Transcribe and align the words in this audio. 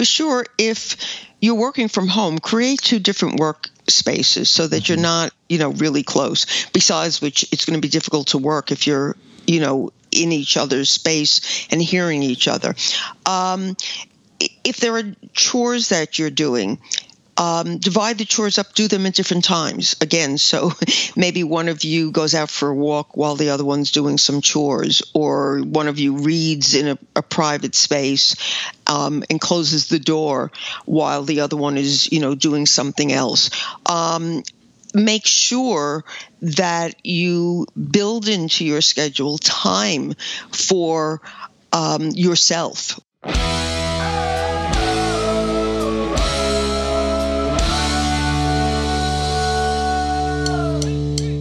for 0.00 0.06
sure, 0.06 0.46
if 0.56 0.96
you're 1.42 1.56
working 1.56 1.88
from 1.88 2.08
home, 2.08 2.38
create 2.38 2.80
two 2.80 2.98
different 2.98 3.38
work 3.38 3.68
spaces 3.86 4.48
so 4.48 4.66
that 4.66 4.88
you're 4.88 4.96
not, 4.96 5.30
you 5.46 5.58
know, 5.58 5.72
really 5.72 6.02
close. 6.02 6.70
Besides 6.72 7.20
which, 7.20 7.42
it's 7.52 7.66
going 7.66 7.78
to 7.78 7.86
be 7.86 7.90
difficult 7.90 8.28
to 8.28 8.38
work 8.38 8.72
if 8.72 8.86
you're, 8.86 9.14
you 9.46 9.60
know, 9.60 9.90
in 10.10 10.32
each 10.32 10.56
other's 10.56 10.88
space 10.88 11.68
and 11.70 11.82
hearing 11.82 12.22
each 12.22 12.48
other. 12.48 12.74
Um, 13.26 13.76
if 14.64 14.78
there 14.78 14.96
are 14.96 15.02
chores 15.34 15.90
that 15.90 16.18
you're 16.18 16.30
doing, 16.30 16.78
um, 17.40 17.78
divide 17.78 18.18
the 18.18 18.26
chores 18.26 18.58
up, 18.58 18.74
do 18.74 18.86
them 18.86 19.06
at 19.06 19.14
different 19.14 19.44
times. 19.44 19.96
Again, 20.02 20.36
so 20.36 20.72
maybe 21.16 21.42
one 21.42 21.68
of 21.68 21.82
you 21.84 22.10
goes 22.12 22.34
out 22.34 22.50
for 22.50 22.68
a 22.68 22.74
walk 22.74 23.16
while 23.16 23.34
the 23.34 23.48
other 23.48 23.64
one's 23.64 23.92
doing 23.92 24.18
some 24.18 24.42
chores, 24.42 25.02
or 25.14 25.60
one 25.60 25.88
of 25.88 25.98
you 25.98 26.18
reads 26.18 26.74
in 26.74 26.88
a, 26.88 26.98
a 27.16 27.22
private 27.22 27.74
space 27.74 28.36
um, 28.86 29.24
and 29.30 29.40
closes 29.40 29.88
the 29.88 29.98
door 29.98 30.52
while 30.84 31.22
the 31.22 31.40
other 31.40 31.56
one 31.56 31.78
is, 31.78 32.12
you 32.12 32.20
know, 32.20 32.34
doing 32.34 32.66
something 32.66 33.10
else. 33.10 33.48
Um, 33.86 34.42
make 34.92 35.26
sure 35.26 36.04
that 36.42 37.06
you 37.06 37.66
build 37.74 38.28
into 38.28 38.66
your 38.66 38.82
schedule 38.82 39.38
time 39.38 40.12
for 40.52 41.22
um, 41.72 42.10
yourself. 42.10 43.00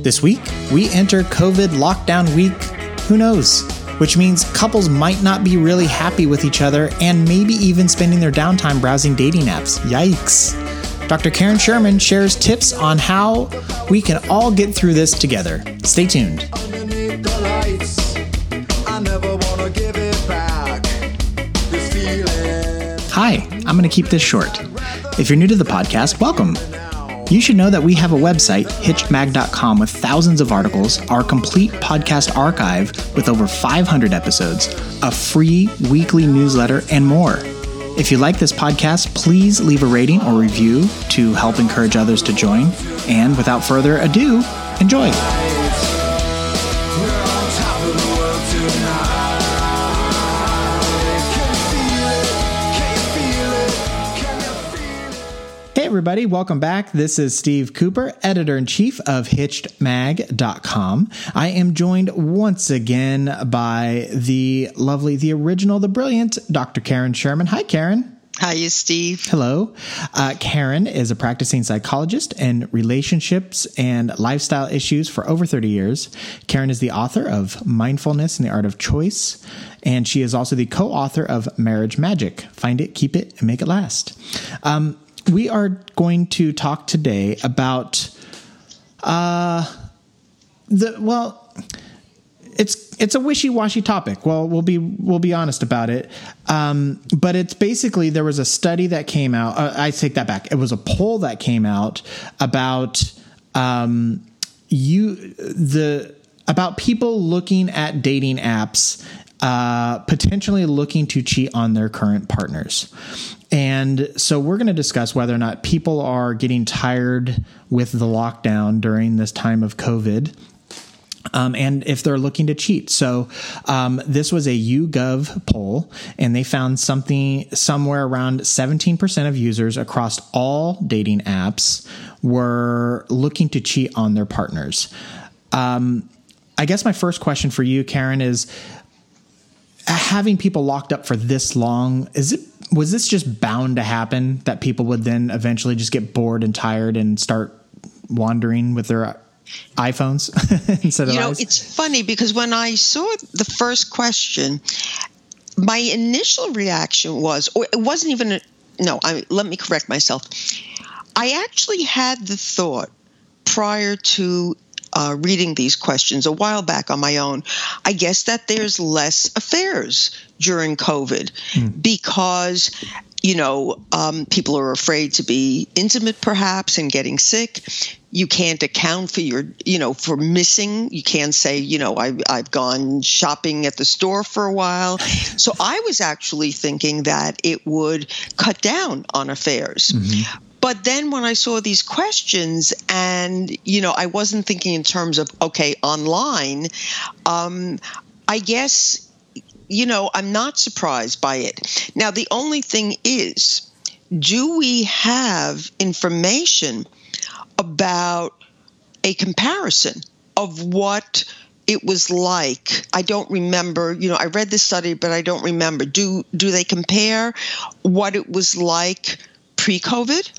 This 0.10 0.24
week, 0.24 0.42
we 0.72 0.90
enter 0.90 1.22
COVID 1.22 1.68
lockdown 1.68 2.36
week. 2.36 2.60
Who 3.02 3.16
knows? 3.16 3.62
Which 4.00 4.18
means 4.18 4.44
couples 4.54 4.90
might 4.90 5.22
not 5.22 5.44
be 5.44 5.56
really 5.56 5.86
happy 5.86 6.26
with 6.26 6.46
each 6.46 6.64
other 6.64 6.90
and 7.00 7.28
maybe 7.28 7.54
even 7.54 7.88
spending 7.88 8.20
their 8.20 8.32
downtime 8.32 8.82
browsing 8.82 9.14
dating 9.14 9.44
apps. 9.44 9.78
Yikes. 9.82 10.58
Dr. 11.08 11.30
Karen 11.30 11.60
Sherman 11.60 12.00
shares 12.00 12.36
tips 12.36 12.74
on 12.74 12.98
how 12.98 13.52
we 13.92 14.02
can 14.02 14.20
all 14.32 14.50
get 14.50 14.74
through 14.74 14.96
this 14.96 15.12
together. 15.12 15.64
Stay 15.84 16.08
tuned. 16.08 16.50
Hi, 23.12 23.48
I'm 23.68 23.78
going 23.78 23.84
to 23.84 23.96
keep 23.96 24.08
this 24.08 24.24
short. 24.24 24.60
If 25.20 25.30
you're 25.30 25.38
new 25.38 25.46
to 25.46 25.56
the 25.56 25.64
podcast, 25.64 26.20
welcome. 26.20 26.56
You 27.30 27.40
should 27.42 27.58
know 27.58 27.70
that 27.70 27.84
we 27.84 27.94
have 27.94 28.12
a 28.12 28.16
website, 28.16 28.66
hitchedmag.com, 28.82 29.78
with 29.78 29.92
thousands 29.92 30.42
of 30.42 30.52
articles, 30.52 31.00
our 31.10 31.24
complete 31.24 31.70
podcast 31.74 32.36
archive 32.36 32.92
with 33.16 33.30
over 33.30 33.48
500 33.48 34.14
episodes, 34.14 34.68
a 35.04 35.12
free 35.12 35.70
weekly 35.92 36.26
newsletter, 36.26 36.82
and 36.92 37.06
more. 37.06 37.36
If 38.00 38.12
you 38.12 38.18
like 38.18 38.40
this 38.40 38.52
podcast, 38.52 39.14
please 39.14 39.62
leave 39.62 39.84
a 39.84 39.86
rating 39.86 40.22
or 40.24 40.40
review 40.40 40.88
to 41.10 41.34
help 41.34 41.60
encourage 41.60 41.96
others 41.96 42.24
to 42.24 42.34
join. 42.34 42.72
And 43.08 43.38
without 43.38 43.64
further 43.64 44.00
ado, 44.00 44.44
enjoy. 44.82 45.12
Everybody, 55.90 56.28
welcome 56.28 56.60
back. 56.60 56.92
This 56.92 57.18
is 57.18 57.36
Steve 57.36 57.74
Cooper, 57.74 58.14
editor 58.22 58.56
in 58.56 58.68
chief 58.68 59.00
of 59.08 59.28
HitchedMag.com. 59.30 61.10
I 61.34 61.48
am 61.48 61.74
joined 61.74 62.12
once 62.12 62.70
again 62.70 63.36
by 63.48 64.08
the 64.14 64.70
lovely, 64.76 65.16
the 65.16 65.34
original, 65.34 65.80
the 65.80 65.88
brilliant 65.88 66.38
Dr. 66.52 66.80
Karen 66.80 67.14
Sherman. 67.14 67.48
Hi, 67.48 67.64
Karen. 67.64 68.20
Hi, 68.38 68.54
you, 68.54 68.70
Steve. 68.70 69.26
Hello. 69.26 69.74
Uh, 70.14 70.36
Karen 70.40 70.86
is 70.86 71.10
a 71.10 71.16
practicing 71.16 71.64
psychologist 71.64 72.40
in 72.40 72.70
relationships 72.72 73.66
and 73.76 74.18
lifestyle 74.20 74.68
issues 74.68 75.10
for 75.10 75.28
over 75.28 75.48
30 75.48 75.70
years. 75.70 76.16
Karen 76.46 76.70
is 76.70 76.80
the 76.80 76.92
author 76.92 77.28
of 77.28 77.66
Mindfulness 77.66 78.38
and 78.38 78.48
the 78.48 78.52
Art 78.52 78.66
of 78.66 78.78
Choice, 78.78 79.44
and 79.82 80.08
she 80.08 80.22
is 80.22 80.36
also 80.36 80.56
the 80.56 80.68
co 80.68 80.92
author 80.92 81.26
of 81.26 81.58
Marriage 81.58 81.98
Magic 81.98 82.42
Find 82.52 82.80
It, 82.80 82.94
Keep 82.94 83.16
It, 83.16 83.40
and 83.40 83.48
Make 83.48 83.64
It 83.64 83.68
Last. 83.68 84.16
Um, 84.62 85.00
we 85.32 85.50
are 85.50 85.70
going 85.96 86.28
to 86.28 86.54
talk 86.54 86.88
today 86.88 87.38
about 87.44 88.10
uh, 89.04 89.66
the, 90.68 90.98
well, 91.00 91.54
it's 92.58 92.90
it's 93.00 93.16
a 93.16 93.20
wishy-washy 93.20 93.82
topic. 93.82 94.26
Well, 94.26 94.48
we'll 94.48 94.62
be 94.62 94.78
we'll 94.78 95.20
be 95.20 95.34
honest 95.34 95.64
about 95.64 95.90
it. 95.90 96.12
Um, 96.48 97.02
but 97.16 97.36
it's 97.36 97.54
basically 97.54 98.10
there 98.10 98.26
was 98.26 98.38
a 98.38 98.46
study 98.46 98.88
that 98.88 99.08
came 99.08 99.34
out. 99.34 99.58
Uh, 99.58 99.74
I 99.78 99.92
take 99.92 100.16
that 100.16 100.28
back. 100.28 100.52
It 100.52 100.56
was 100.56 100.74
a 100.74 100.78
poll 100.78 101.20
that 101.20 101.40
came 101.40 101.66
out 101.66 102.02
about 102.40 103.14
um, 103.56 104.26
you 104.68 105.16
the 105.16 106.14
about 106.48 106.78
people 106.78 107.22
looking 107.22 107.70
at 107.70 108.02
dating 108.02 108.38
apps 108.38 109.08
uh, 109.42 110.00
potentially 110.00 110.66
looking 110.66 111.08
to 111.08 111.22
cheat 111.22 111.50
on 111.54 111.74
their 111.74 111.90
current 111.90 112.28
partners. 112.28 112.94
And 113.52 114.10
so 114.16 114.40
we're 114.40 114.58
going 114.58 114.68
to 114.68 114.74
discuss 114.74 115.16
whether 115.16 115.34
or 115.34 115.38
not 115.38 115.64
people 115.64 116.02
are 116.02 116.34
getting 116.34 116.66
tired 116.66 117.44
with 117.70 117.92
the 117.92 118.06
lockdown 118.06 118.82
during 118.82 119.16
this 119.16 119.32
time 119.32 119.64
of 119.64 119.78
COVID. 119.78 120.36
Um, 121.34 121.54
and 121.56 121.86
if 121.86 122.02
they're 122.02 122.18
looking 122.18 122.48
to 122.48 122.56
cheat. 122.56 122.90
So, 122.90 123.28
um, 123.66 124.02
this 124.06 124.32
was 124.32 124.48
a 124.48 124.58
YouGov 124.58 125.46
poll, 125.46 125.92
and 126.18 126.36
they 126.36 126.44
found 126.44 126.80
something 126.80 127.48
somewhere 127.54 128.06
around 128.06 128.42
17% 128.42 129.28
of 129.28 129.38
users 129.38 129.78
across 129.78 130.20
all 130.32 130.76
dating 130.76 131.20
apps 131.22 131.88
were 132.24 133.06
looking 133.10 133.50
to 133.50 133.62
cheat 133.62 133.92
on 133.96 134.16
their 134.16 134.26
partners. 134.26 134.92
Um, 135.52 136.10
I 136.58 136.66
guess 136.66 136.84
my 136.84 136.92
first 136.94 137.22
question 137.22 137.52
for 137.52 137.64
you, 137.64 137.84
Karen, 137.84 138.22
is 138.22 138.52
Uh, 139.90 139.94
having 139.94 140.38
people 140.38 140.64
locked 140.64 140.94
up 140.94 141.06
for 141.06 141.16
this 141.16 141.56
long, 141.56 142.08
is 142.14 142.32
it 142.32 142.42
was 142.72 142.92
this 142.92 143.08
just 143.08 143.42
bound 143.42 143.78
to 143.78 143.84
happen 143.84 144.38
that 144.46 144.62
people 144.62 144.86
would 144.86 145.04
then 145.04 145.32
eventually 145.32 145.76
just 145.76 145.92
get 145.92 146.14
bored 146.14 146.44
and 146.44 146.54
tired 146.54 146.96
and 146.96 147.20
start 147.20 147.60
wandering 148.10 148.76
with 148.76 148.88
their 148.88 149.06
uh, 149.06 149.14
iPhones 149.76 150.30
instead 150.84 151.08
of 151.08 151.14
You 151.16 151.20
know, 151.20 151.30
eyes? 151.30 151.40
it's 151.40 151.76
funny 151.76 152.04
because 152.04 152.34
when 152.34 152.54
I 152.54 152.76
saw 152.76 153.04
the 153.34 153.46
first 153.46 153.90
question, 153.90 154.62
my 155.58 155.78
initial 155.78 156.52
reaction 156.52 157.22
was, 157.22 157.50
or 157.56 157.66
it 157.72 157.80
wasn't 157.80 158.12
even, 158.12 158.34
a, 158.34 158.42
no, 158.80 159.00
I, 159.04 159.24
let 159.30 159.46
me 159.46 159.58
correct 159.58 159.90
myself. 159.90 160.24
I 161.16 161.44
actually 161.44 161.84
had 161.84 162.26
the 162.26 162.38
thought 162.38 162.90
prior 163.46 163.96
to 163.96 164.56
uh, 164.94 165.16
reading 165.20 165.56
these 165.56 165.76
questions 165.76 166.26
a 166.26 166.32
while 166.32 166.62
back 166.62 166.90
on 166.90 167.00
my 167.00 167.18
own. 167.18 167.44
I 167.86 167.94
guess 167.94 168.24
that 168.24 168.48
there's 168.48 168.80
less 168.80 169.36
affairs 169.36 170.12
during 170.40 170.76
COVID 170.78 171.82
because, 171.82 172.72
you 173.22 173.36
know, 173.36 173.82
um, 173.92 174.26
people 174.26 174.58
are 174.58 174.72
afraid 174.72 175.14
to 175.16 175.24
be 175.24 175.68
intimate 175.76 176.22
perhaps 176.22 176.78
and 176.78 176.92
getting 176.92 177.20
sick. 177.20 177.62
You 178.12 178.26
can't 178.26 178.64
account 178.64 179.12
for 179.12 179.22
your, 179.22 179.44
you 179.66 179.78
know, 179.78 179.94
for 179.94 180.18
missing. 180.18 180.92
You 180.92 181.04
can't 181.04 181.36
say, 181.36 181.60
you 181.60 181.78
know, 181.78 181.96
I, 181.96 182.18
I've 182.28 182.50
gone 182.50 183.02
shopping 183.02 183.68
at 183.68 183.78
the 183.78 183.86
store 183.86 184.24
for 184.24 184.46
a 184.46 184.54
while. 184.54 184.98
So 184.98 185.52
I 185.60 185.82
was 185.86 186.02
actually 186.02 186.52
thinking 186.52 187.04
that 187.04 187.40
it 187.44 187.68
would 187.68 188.12
cut 188.36 188.62
down 188.62 189.06
on 189.14 189.30
affairs. 189.30 189.94
But 190.62 190.84
then 190.84 191.12
when 191.12 191.24
I 191.24 191.34
saw 191.34 191.62
these 191.62 191.82
questions, 191.82 192.74
and 192.90 193.50
you 193.64 193.82
know, 193.82 193.94
I 193.96 194.08
wasn't 194.08 194.46
thinking 194.46 194.74
in 194.74 194.84
terms 194.84 195.18
of 195.18 195.30
okay, 195.42 195.76
online. 195.82 196.68
Um, 197.26 197.80
I 198.28 198.40
guess 198.40 199.08
you 199.68 199.86
know 199.86 200.10
I'm 200.14 200.32
not 200.32 200.60
surprised 200.60 201.22
by 201.22 201.38
it. 201.38 201.92
Now 201.96 202.12
the 202.12 202.28
only 202.32 202.62
thing 202.62 202.96
is, 203.04 203.70
do 204.18 204.58
we 204.58 204.84
have 204.84 205.72
information 205.80 206.86
about 207.58 208.34
a 209.04 209.14
comparison 209.14 210.02
of 210.36 210.64
what 210.64 211.26
it 211.68 211.84
was 211.84 212.10
like 212.10 212.88
i 212.94 213.02
don't 213.04 213.30
remember 213.30 213.94
you 213.94 214.10
know 214.10 214.16
i 214.16 214.26
read 214.26 214.50
this 214.50 214.64
study 214.64 214.96
but 214.96 215.12
i 215.12 215.22
don't 215.22 215.44
remember 215.44 215.86
do 215.86 216.24
do 216.36 216.50
they 216.50 216.64
compare 216.64 217.34
what 217.84 218.16
it 218.16 218.30
was 218.30 218.58
like 218.58 219.20
pre-covid 219.60 220.32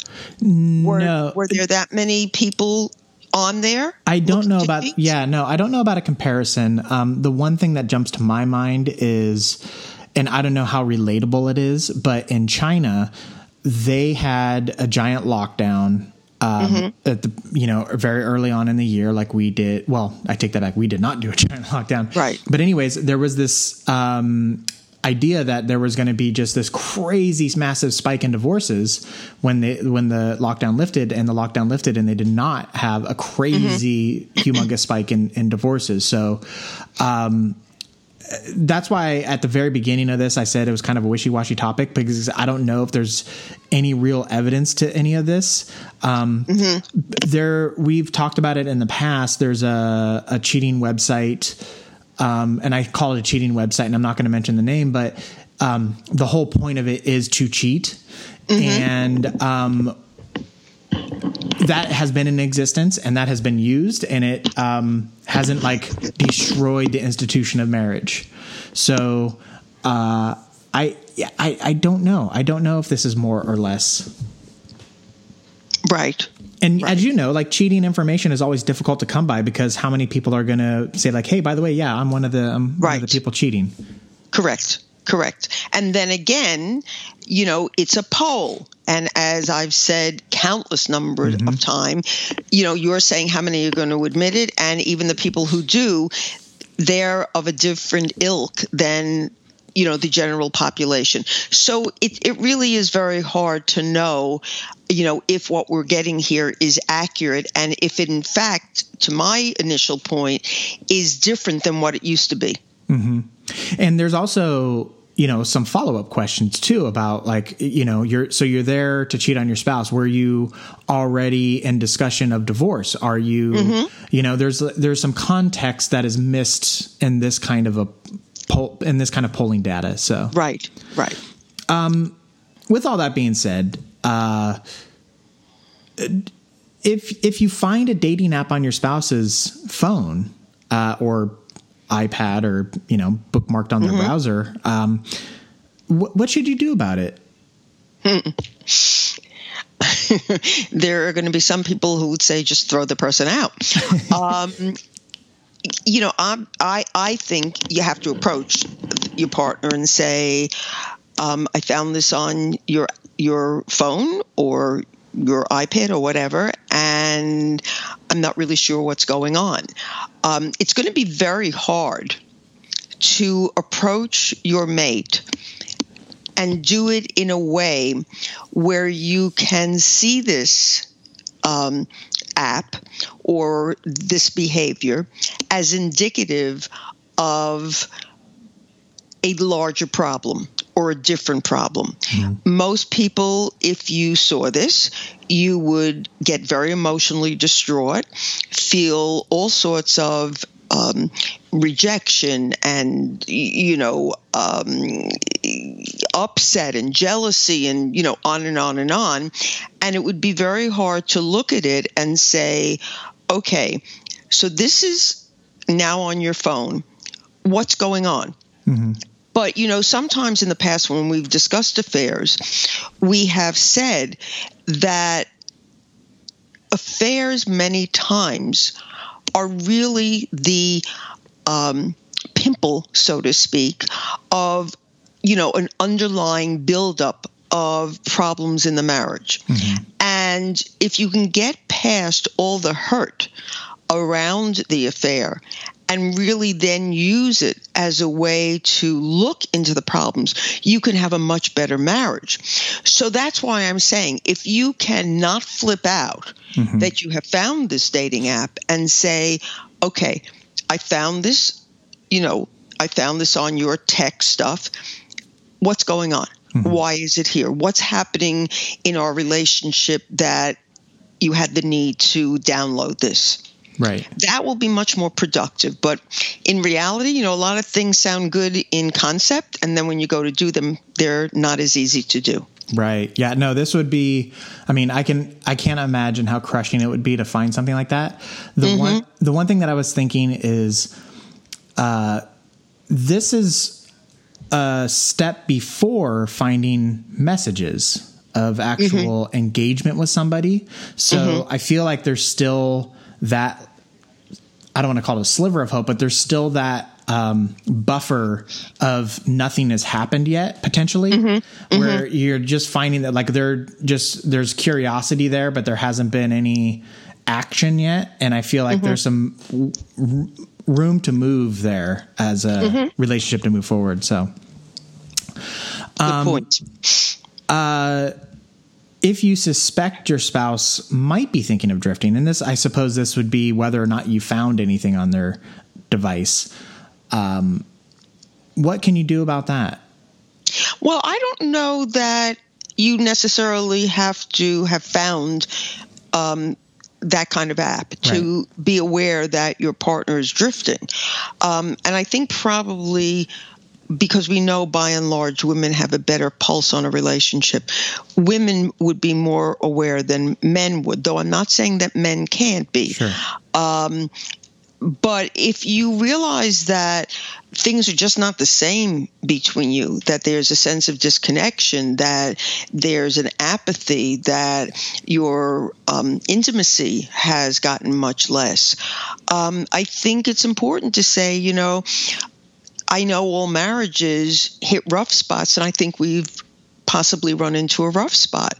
were, 0.84 0.98
No. 0.98 1.32
were 1.36 1.46
there 1.48 1.66
that 1.66 1.92
many 1.92 2.28
people 2.28 2.90
on 3.32 3.60
there 3.60 3.92
I 4.06 4.18
don't 4.18 4.46
know 4.48 4.58
about 4.58 4.82
yeah 4.98 5.24
no 5.24 5.44
I 5.44 5.56
don't 5.56 5.70
know 5.70 5.80
about 5.80 5.98
a 5.98 6.00
comparison. 6.00 6.82
Um, 6.90 7.22
the 7.22 7.30
one 7.30 7.56
thing 7.56 7.74
that 7.74 7.86
jumps 7.86 8.10
to 8.12 8.22
my 8.22 8.44
mind 8.44 8.88
is, 8.98 9.64
and 10.16 10.28
I 10.28 10.42
don't 10.42 10.54
know 10.54 10.64
how 10.64 10.82
relatable 10.84 11.50
it 11.52 11.58
is, 11.58 11.90
but 11.90 12.30
in 12.30 12.48
China, 12.48 13.12
they 13.62 14.14
had 14.14 14.74
a 14.78 14.86
giant 14.88 15.26
lockdown. 15.26 16.10
Um, 16.42 16.72
Mm-hmm. 16.72 17.08
at 17.08 17.20
the 17.22 17.30
you 17.52 17.66
know 17.66 17.86
very 17.92 18.22
early 18.24 18.50
on 18.50 18.66
in 18.68 18.76
the 18.78 18.84
year, 18.84 19.12
like 19.12 19.34
we 19.34 19.50
did. 19.50 19.86
Well, 19.86 20.18
I 20.26 20.34
take 20.36 20.52
that 20.54 20.60
back. 20.62 20.74
We 20.74 20.86
did 20.88 21.00
not 21.00 21.20
do 21.20 21.28
a 21.30 21.36
giant 21.44 21.66
lockdown, 21.66 22.16
Right. 22.16 22.40
But 22.50 22.60
anyways, 22.62 22.94
there 22.94 23.18
was 23.18 23.36
this 23.36 23.86
um, 23.88 24.64
idea 25.04 25.44
that 25.44 25.66
there 25.66 25.78
was 25.78 25.96
going 25.96 26.08
to 26.08 26.14
be 26.14 26.30
just 26.30 26.54
this 26.54 26.68
crazy 26.68 27.50
massive 27.58 27.94
spike 27.94 28.22
in 28.22 28.32
divorces 28.32 29.06
when 29.40 29.60
they 29.60 29.76
when 29.76 30.08
the 30.08 30.36
lockdown 30.40 30.76
lifted 30.76 31.12
and 31.12 31.26
the 31.26 31.32
lockdown 31.32 31.70
lifted 31.70 31.96
and 31.96 32.08
they 32.08 32.14
did 32.14 32.26
not 32.26 32.74
have 32.76 33.08
a 33.08 33.14
crazy 33.14 34.20
mm-hmm. 34.20 34.40
humongous 34.40 34.80
spike 34.80 35.10
in, 35.10 35.30
in 35.30 35.48
divorces 35.48 36.04
so 36.04 36.40
um, 37.00 37.56
that's 38.54 38.88
why 38.88 39.18
at 39.18 39.42
the 39.42 39.48
very 39.48 39.70
beginning 39.70 40.08
of 40.10 40.18
this 40.18 40.36
I 40.36 40.44
said 40.44 40.68
it 40.68 40.70
was 40.70 40.82
kind 40.82 40.98
of 40.98 41.04
a 41.04 41.08
wishy-washy 41.08 41.56
topic 41.56 41.94
because 41.94 42.28
I 42.28 42.46
don't 42.46 42.64
know 42.64 42.82
if 42.82 42.92
there's 42.92 43.28
any 43.72 43.94
real 43.94 44.26
evidence 44.30 44.74
to 44.74 44.96
any 44.96 45.14
of 45.14 45.26
this. 45.26 45.74
Um, 46.02 46.44
mm-hmm. 46.44 47.00
There, 47.26 47.74
we've 47.76 48.12
talked 48.12 48.38
about 48.38 48.56
it 48.56 48.66
in 48.66 48.78
the 48.78 48.86
past. 48.86 49.40
There's 49.40 49.62
a, 49.62 50.24
a 50.28 50.38
cheating 50.38 50.80
website, 50.80 51.60
um, 52.20 52.60
and 52.62 52.74
I 52.74 52.84
call 52.84 53.14
it 53.14 53.18
a 53.18 53.22
cheating 53.22 53.52
website, 53.54 53.86
and 53.86 53.94
I'm 53.94 54.02
not 54.02 54.16
going 54.16 54.24
to 54.24 54.30
mention 54.30 54.56
the 54.56 54.62
name, 54.62 54.92
but 54.92 55.16
um, 55.58 55.96
the 56.12 56.26
whole 56.26 56.46
point 56.46 56.78
of 56.78 56.86
it 56.86 57.06
is 57.06 57.28
to 57.30 57.48
cheat, 57.48 57.98
mm-hmm. 58.46 58.62
and 58.62 59.42
um, 59.42 59.96
that 61.66 61.86
has 61.86 62.12
been 62.12 62.26
in 62.26 62.40
existence 62.40 62.98
and 62.98 63.16
that 63.16 63.28
has 63.28 63.40
been 63.40 63.58
used 63.58 64.04
and 64.04 64.24
it 64.24 64.58
um, 64.58 65.12
hasn't 65.26 65.62
like 65.62 65.88
destroyed 66.14 66.92
the 66.92 67.00
institution 67.00 67.60
of 67.60 67.68
marriage. 67.68 68.28
So 68.72 69.38
uh, 69.84 70.34
I, 70.72 70.96
I 71.38 71.58
i 71.62 71.72
don't 71.74 72.02
know. 72.02 72.30
I 72.32 72.42
don't 72.42 72.62
know 72.62 72.78
if 72.78 72.88
this 72.88 73.04
is 73.04 73.14
more 73.14 73.46
or 73.46 73.56
less. 73.56 74.20
Right 75.90 76.28
and 76.62 76.82
right. 76.82 76.92
as 76.92 77.04
you 77.04 77.12
know 77.12 77.32
like 77.32 77.50
cheating 77.50 77.84
information 77.84 78.32
is 78.32 78.42
always 78.42 78.62
difficult 78.62 79.00
to 79.00 79.06
come 79.06 79.26
by 79.26 79.42
because 79.42 79.76
how 79.76 79.90
many 79.90 80.06
people 80.06 80.34
are 80.34 80.44
going 80.44 80.58
to 80.58 80.90
say 80.98 81.10
like 81.10 81.26
hey 81.26 81.40
by 81.40 81.54
the 81.54 81.62
way 81.62 81.72
yeah 81.72 81.94
i'm 81.94 82.10
one 82.10 82.24
of 82.24 82.32
the 82.32 82.42
i'm 82.42 82.78
right. 82.78 82.96
one 82.96 83.04
of 83.04 83.10
the 83.10 83.18
people 83.18 83.32
cheating 83.32 83.70
correct 84.30 84.82
correct 85.04 85.48
and 85.72 85.94
then 85.94 86.10
again 86.10 86.82
you 87.26 87.46
know 87.46 87.68
it's 87.76 87.96
a 87.96 88.02
poll 88.02 88.66
and 88.90 89.08
as 89.14 89.48
I've 89.48 89.72
said 89.72 90.20
countless 90.30 90.88
numbers 90.88 91.36
mm-hmm. 91.36 91.46
of 91.46 91.60
time, 91.60 92.02
you 92.50 92.64
know, 92.64 92.74
you're 92.74 92.98
saying 92.98 93.28
how 93.28 93.40
many 93.40 93.68
are 93.68 93.70
going 93.70 93.90
to 93.90 94.04
admit 94.04 94.34
it, 94.34 94.50
and 94.58 94.80
even 94.80 95.06
the 95.06 95.14
people 95.14 95.46
who 95.46 95.62
do, 95.62 96.08
they're 96.76 97.28
of 97.36 97.46
a 97.46 97.52
different 97.52 98.14
ilk 98.20 98.62
than 98.72 99.30
you 99.74 99.84
know 99.84 99.96
the 99.96 100.08
general 100.08 100.50
population 100.50 101.24
so 101.24 101.84
it, 102.00 102.26
it 102.26 102.38
really 102.38 102.74
is 102.74 102.90
very 102.90 103.20
hard 103.20 103.66
to 103.66 103.82
know 103.82 104.40
you 104.88 105.04
know 105.04 105.22
if 105.28 105.50
what 105.50 105.70
we're 105.70 105.84
getting 105.84 106.18
here 106.18 106.52
is 106.60 106.80
accurate 106.88 107.50
and 107.54 107.74
if 107.82 108.00
it 108.00 108.08
in 108.08 108.22
fact 108.22 109.00
to 109.00 109.12
my 109.12 109.52
initial 109.60 109.98
point 109.98 110.46
is 110.90 111.20
different 111.20 111.64
than 111.64 111.80
what 111.80 111.94
it 111.94 112.04
used 112.04 112.30
to 112.30 112.36
be 112.36 112.56
mm-hmm. 112.88 113.20
and 113.78 113.98
there's 113.98 114.14
also 114.14 114.92
you 115.20 115.26
know 115.26 115.42
some 115.42 115.66
follow-up 115.66 116.08
questions 116.08 116.58
too 116.58 116.86
about 116.86 117.26
like 117.26 117.60
you 117.60 117.84
know 117.84 118.02
you're 118.02 118.30
so 118.30 118.42
you're 118.42 118.62
there 118.62 119.04
to 119.04 119.18
cheat 119.18 119.36
on 119.36 119.48
your 119.48 119.56
spouse 119.56 119.92
were 119.92 120.06
you 120.06 120.50
already 120.88 121.62
in 121.62 121.78
discussion 121.78 122.32
of 122.32 122.46
divorce 122.46 122.96
are 122.96 123.18
you 123.18 123.52
mm-hmm. 123.52 124.06
you 124.10 124.22
know 124.22 124.36
there's 124.36 124.60
there's 124.60 124.98
some 124.98 125.12
context 125.12 125.90
that 125.90 126.06
is 126.06 126.16
missed 126.16 127.02
in 127.02 127.20
this 127.20 127.38
kind 127.38 127.66
of 127.66 127.76
a 127.76 127.86
poll 128.50 128.78
in 128.80 128.98
this 128.98 129.10
kind 129.10 129.24
of 129.24 129.32
polling 129.32 129.62
data 129.62 129.96
so 129.96 130.28
right 130.34 130.68
right 130.96 131.18
um 131.68 132.16
with 132.68 132.86
all 132.86 132.96
that 132.96 133.14
being 133.14 133.34
said 133.34 133.78
uh 134.04 134.58
if 136.82 137.24
if 137.24 137.40
you 137.40 137.48
find 137.48 137.88
a 137.88 137.94
dating 137.94 138.34
app 138.34 138.52
on 138.52 138.62
your 138.62 138.72
spouse's 138.72 139.64
phone 139.68 140.30
uh, 140.70 140.96
or 141.00 141.36
iPad 141.90 142.44
or 142.44 142.70
you 142.88 142.96
know 142.96 143.18
bookmarked 143.32 143.72
on 143.72 143.82
their 143.82 143.90
mm-hmm. 143.90 144.00
browser. 144.00 144.54
Um, 144.64 145.04
wh- 145.88 146.16
what 146.16 146.30
should 146.30 146.48
you 146.48 146.56
do 146.56 146.72
about 146.72 146.98
it? 146.98 147.20
there 150.72 151.08
are 151.08 151.12
going 151.12 151.26
to 151.26 151.30
be 151.30 151.40
some 151.40 151.64
people 151.64 151.98
who 151.98 152.10
would 152.10 152.22
say 152.22 152.42
just 152.42 152.70
throw 152.70 152.84
the 152.84 152.96
person 152.96 153.28
out. 153.28 153.52
um, 154.12 154.74
you 155.84 156.00
know, 156.00 156.12
I'm, 156.18 156.46
i 156.58 156.84
I 156.94 157.16
think 157.16 157.72
you 157.72 157.82
have 157.82 158.00
to 158.00 158.10
approach 158.10 158.64
your 159.16 159.28
partner 159.28 159.70
and 159.72 159.88
say, 159.88 160.48
um, 161.18 161.48
"I 161.54 161.60
found 161.60 161.94
this 161.94 162.12
on 162.12 162.54
your 162.66 162.88
your 163.18 163.64
phone 163.68 164.22
or 164.36 164.82
your 165.12 165.44
iPad 165.44 165.90
or 165.90 166.00
whatever, 166.00 166.52
and 166.70 167.62
I'm 168.08 168.20
not 168.20 168.36
really 168.36 168.56
sure 168.56 168.82
what's 168.82 169.04
going 169.04 169.36
on. 169.36 169.62
Um, 170.24 170.52
it's 170.60 170.72
going 170.72 170.86
to 170.86 170.92
be 170.92 171.04
very 171.04 171.50
hard 171.50 172.14
to 173.00 173.50
approach 173.56 174.34
your 174.44 174.66
mate 174.66 175.22
and 176.36 176.64
do 176.64 176.88
it 176.90 177.12
in 177.16 177.30
a 177.30 177.38
way 177.38 177.94
where 178.50 178.88
you 178.88 179.30
can 179.30 179.78
see 179.78 180.20
this 180.20 180.86
um, 181.42 181.86
app 182.36 182.76
or 183.24 183.76
this 183.84 184.30
behavior 184.30 185.06
as 185.50 185.74
indicative 185.74 186.68
of 187.18 187.88
a 189.22 189.34
larger 189.34 189.86
problem 189.86 190.48
or 190.74 190.90
a 190.90 190.94
different 190.94 191.44
problem. 191.44 191.96
Mm-hmm. 192.00 192.56
Most 192.56 192.90
people, 192.90 193.52
if 193.60 193.90
you 193.90 194.16
saw 194.16 194.50
this, 194.50 194.90
you 195.28 195.58
would 195.58 196.08
get 196.24 196.40
very 196.40 196.70
emotionally 196.70 197.34
distraught, 197.34 198.06
feel 198.50 199.26
all 199.28 199.48
sorts 199.50 199.98
of 199.98 200.44
um, 200.70 201.10
rejection 201.52 202.54
and 202.62 203.24
you 203.28 203.76
know 203.76 204.14
um, 204.34 205.08
upset 206.14 206.74
and 206.74 206.94
jealousy 206.94 207.66
and 207.66 207.96
you 207.96 208.02
know 208.02 208.16
on 208.24 208.46
and 208.46 208.58
on 208.58 208.78
and 208.78 208.90
on. 208.90 209.32
And 209.82 209.96
it 209.96 210.04
would 210.04 210.20
be 210.20 210.32
very 210.32 210.68
hard 210.68 211.08
to 211.08 211.20
look 211.20 211.52
at 211.52 211.66
it 211.66 211.88
and 211.96 212.18
say 212.18 212.78
okay 213.28 213.82
so 214.30 214.48
this 214.48 214.84
is 214.84 215.28
now 215.68 216.02
on 216.02 216.20
your 216.20 216.34
phone. 216.34 216.84
What's 217.42 217.74
going 217.74 218.06
on? 218.06 218.34
Mm-hmm. 218.66 218.92
But, 219.32 219.56
you 219.56 219.68
know, 219.68 219.80
sometimes 219.80 220.42
in 220.42 220.48
the 220.48 220.54
past 220.54 220.88
when 220.88 221.08
we've 221.08 221.28
discussed 221.28 221.78
affairs, 221.78 222.36
we 223.00 223.26
have 223.26 223.56
said 223.56 224.16
that 224.66 225.28
affairs 226.72 227.48
many 227.48 227.86
times 227.86 228.80
are 229.34 229.46
really 229.46 230.28
the 230.32 230.82
um, 231.46 231.94
pimple, 232.34 232.86
so 232.92 233.20
to 233.20 233.32
speak, 233.32 233.84
of, 234.30 234.74
you 235.22 235.36
know, 235.36 235.52
an 235.52 235.68
underlying 235.78 236.58
buildup 236.58 237.26
of 237.50 238.02
problems 238.04 238.66
in 238.66 238.74
the 238.76 238.82
marriage. 238.82 239.44
Mm-hmm. 239.46 239.84
And 240.00 240.62
if 240.78 240.98
you 240.98 241.10
can 241.10 241.26
get 241.26 241.56
past 241.68 242.28
all 242.36 242.58
the 242.58 242.74
hurt 242.74 243.28
around 243.90 244.62
the 244.68 244.86
affair 244.86 245.40
and 245.90 246.16
really 246.16 246.52
then 246.52 246.92
use 246.92 247.42
it 247.42 247.58
as 247.74 248.00
a 248.00 248.08
way 248.08 248.60
to 248.62 249.00
look 249.00 249.42
into 249.52 249.74
the 249.74 249.82
problems, 249.82 250.60
you 250.62 250.80
can 250.80 250.94
have 250.94 251.12
a 251.12 251.18
much 251.18 251.56
better 251.56 251.76
marriage. 251.76 252.38
So 252.88 253.10
that's 253.10 253.42
why 253.42 253.62
I'm 253.62 253.80
saying 253.80 254.20
if 254.24 254.46
you 254.46 254.72
cannot 254.72 255.42
flip 255.42 255.84
out 255.84 256.32
mm-hmm. 256.52 256.78
that 256.78 257.02
you 257.02 257.10
have 257.10 257.26
found 257.26 257.68
this 257.68 257.90
dating 257.90 258.28
app 258.28 258.56
and 258.68 258.88
say, 258.88 259.40
okay, 259.82 260.22
I 260.70 260.78
found 260.78 261.24
this, 261.24 261.60
you 262.08 262.20
know, 262.20 262.48
I 262.78 262.86
found 262.86 263.20
this 263.20 263.36
on 263.36 263.58
your 263.58 263.76
tech 263.76 264.22
stuff. 264.22 264.70
What's 265.58 265.82
going 265.82 266.12
on? 266.12 266.28
Mm-hmm. 266.54 266.70
Why 266.70 266.92
is 266.92 267.18
it 267.18 267.26
here? 267.26 267.50
What's 267.50 267.80
happening 267.80 268.48
in 268.84 268.96
our 268.96 269.12
relationship 269.12 270.02
that 270.10 270.56
you 271.18 271.32
had 271.32 271.50
the 271.50 271.62
need 271.62 271.98
to 271.98 272.36
download 272.36 272.98
this? 272.98 273.42
Right. 273.80 274.06
That 274.18 274.44
will 274.44 274.56
be 274.56 274.68
much 274.68 274.96
more 274.96 275.10
productive. 275.10 275.80
But 275.80 276.00
in 276.44 276.60
reality, 276.62 277.10
you 277.10 277.22
know, 277.22 277.32
a 277.32 277.36
lot 277.36 277.58
of 277.58 277.64
things 277.64 277.98
sound 277.98 278.30
good 278.30 278.56
in 278.70 278.90
concept, 278.90 279.58
and 279.62 279.76
then 279.76 279.86
when 279.86 279.98
you 279.98 280.06
go 280.06 280.22
to 280.22 280.30
do 280.30 280.52
them, 280.52 280.78
they're 280.96 281.30
not 281.32 281.60
as 281.60 281.76
easy 281.76 282.02
to 282.02 282.20
do. 282.20 282.46
Right. 282.74 283.10
Yeah. 283.18 283.34
No, 283.34 283.54
this 283.54 283.74
would 283.74 283.90
be 283.90 284.32
I 284.68 284.72
mean, 284.72 284.90
I 284.90 285.02
can 285.02 285.36
I 285.46 285.54
can't 285.54 285.80
imagine 285.80 286.26
how 286.26 286.40
crushing 286.40 286.80
it 286.80 286.86
would 286.86 287.02
be 287.02 287.16
to 287.16 287.24
find 287.24 287.54
something 287.54 287.74
like 287.74 287.88
that. 287.88 288.20
The 288.56 288.68
mm-hmm. 288.68 288.78
one 288.78 289.06
the 289.18 289.32
one 289.32 289.46
thing 289.46 289.60
that 289.60 289.68
I 289.68 289.74
was 289.74 289.92
thinking 289.92 290.30
is 290.30 290.96
uh 291.76 292.20
this 292.88 293.32
is 293.32 293.90
a 294.52 294.88
step 294.88 295.46
before 295.46 296.26
finding 296.26 297.04
messages 297.08 298.06
of 298.34 298.60
actual 298.60 299.26
mm-hmm. 299.26 299.36
engagement 299.36 299.96
with 299.96 300.08
somebody. 300.08 300.66
So 300.96 301.16
mm-hmm. 301.16 301.52
I 301.52 301.58
feel 301.58 301.84
like 301.84 302.04
there's 302.04 302.26
still 302.26 302.94
that 303.22 303.69
I 304.74 304.82
don't 304.82 304.90
want 304.90 304.98
to 304.98 305.02
call 305.04 305.18
it 305.18 305.22
a 305.22 305.24
sliver 305.24 305.62
of 305.62 305.70
hope, 305.70 305.86
but 305.86 305.98
there's 305.98 306.18
still 306.18 306.50
that 306.50 306.90
um, 307.08 307.56
buffer 307.66 308.46
of 308.80 309.26
nothing 309.26 309.70
has 309.70 309.82
happened 309.82 310.28
yet 310.28 310.62
potentially 310.62 311.10
mm-hmm. 311.10 311.80
where 311.80 312.02
mm-hmm. 312.02 312.14
you're 312.14 312.38
just 312.38 312.68
finding 312.68 313.02
that 313.02 313.12
like 313.12 313.26
there 313.26 313.66
just 313.84 314.30
there's 314.30 314.54
curiosity 314.54 315.26
there 315.26 315.50
but 315.50 315.64
there 315.64 315.74
hasn't 315.74 316.12
been 316.12 316.30
any 316.30 316.84
action 317.26 317.80
yet 317.80 318.12
and 318.20 318.32
i 318.32 318.42
feel 318.42 318.62
like 318.62 318.76
mm-hmm. 318.76 318.86
there's 318.86 319.02
some 319.02 319.36
r- 319.52 320.44
room 320.72 321.00
to 321.00 321.10
move 321.10 321.62
there 321.62 322.06
as 322.16 322.44
a 322.44 322.48
mm-hmm. 322.48 323.02
relationship 323.02 323.42
to 323.42 323.50
move 323.50 323.66
forward 323.66 324.04
so 324.04 324.32
Good 326.00 326.24
point. 326.24 327.16
Uh, 327.48 328.12
if 329.02 329.24
you 329.24 329.36
suspect 329.36 330.08
your 330.08 330.18
spouse 330.18 330.90
might 330.90 331.32
be 331.32 331.42
thinking 331.42 331.70
of 331.70 331.80
drifting, 331.80 332.16
and 332.16 332.26
this, 332.26 332.42
I 332.42 332.54
suppose, 332.54 332.94
this 332.94 333.16
would 333.16 333.30
be 333.30 333.52
whether 333.52 333.82
or 333.82 333.86
not 333.86 334.08
you 334.08 334.20
found 334.20 334.60
anything 334.60 334.96
on 334.96 335.10
their 335.10 335.40
device. 335.88 336.54
Um, 337.10 337.64
what 338.54 338.82
can 338.82 338.96
you 338.96 339.04
do 339.04 339.22
about 339.22 339.46
that? 339.46 339.80
Well, 340.80 341.00
I 341.02 341.18
don't 341.18 341.50
know 341.50 341.84
that 341.86 342.38
you 342.76 342.98
necessarily 342.98 343.86
have 343.86 344.28
to 344.30 344.64
have 344.64 344.82
found 344.82 345.46
um, 346.12 346.56
that 347.00 347.30
kind 347.30 347.50
of 347.50 347.58
app 347.58 347.90
to 347.90 348.40
right. 348.40 348.64
be 348.64 348.78
aware 348.78 349.26
that 349.26 349.60
your 349.60 349.72
partner 349.72 350.18
is 350.18 350.30
drifting. 350.30 350.78
Um, 351.40 351.76
and 351.84 351.94
I 351.94 352.04
think 352.04 352.30
probably 352.30 353.28
because 353.96 354.28
we 354.28 354.40
know 354.40 354.66
by 354.66 354.90
and 354.90 355.10
large 355.10 355.44
women 355.44 355.72
have 355.72 355.92
a 355.92 355.98
better 355.98 356.30
pulse 356.30 356.72
on 356.74 356.84
a 356.84 356.90
relationship, 356.90 357.70
women 358.16 358.72
would 358.78 359.00
be 359.00 359.14
more 359.14 359.56
aware 359.60 360.02
than 360.02 360.36
men 360.42 360.82
would, 360.82 361.02
though 361.02 361.18
I'm 361.18 361.30
not 361.30 361.50
saying 361.50 361.78
that 361.78 361.96
men 361.96 362.26
can't 362.26 362.70
be. 362.70 362.92
Sure. 362.92 363.12
Um, 363.52 364.10
but 364.80 365.32
if 365.34 365.66
you 365.66 365.96
realize 365.96 366.66
that 366.66 367.12
things 367.52 367.88
are 367.88 367.96
just 367.96 368.18
not 368.18 368.38
the 368.38 368.46
same 368.46 369.08
between 369.24 369.70
you, 369.72 370.00
that 370.06 370.24
there's 370.24 370.50
a 370.50 370.56
sense 370.56 370.88
of 370.88 370.98
disconnection, 370.98 371.96
that 371.96 372.40
there's 372.72 373.18
an 373.18 373.28
apathy, 373.38 374.16
that 374.16 375.02
your 375.04 375.74
um, 375.86 376.20
intimacy 376.28 377.02
has 377.12 377.60
gotten 377.60 377.94
much 377.94 378.30
less, 378.30 378.76
um, 379.30 379.66
I 379.70 379.84
think 379.84 380.28
it's 380.28 380.46
important 380.46 380.94
to 380.94 381.02
say, 381.02 381.36
you 381.36 381.52
know, 381.52 381.84
I 382.90 383.04
know 383.04 383.24
all 383.24 383.46
marriages 383.46 384.58
hit 384.60 384.82
rough 384.90 385.12
spots, 385.12 385.56
and 385.56 385.64
I 385.64 385.70
think 385.70 386.00
we've 386.00 386.28
possibly 386.86 387.34
run 387.34 387.54
into 387.54 387.84
a 387.84 387.90
rough 387.90 388.14
spot. 388.14 388.58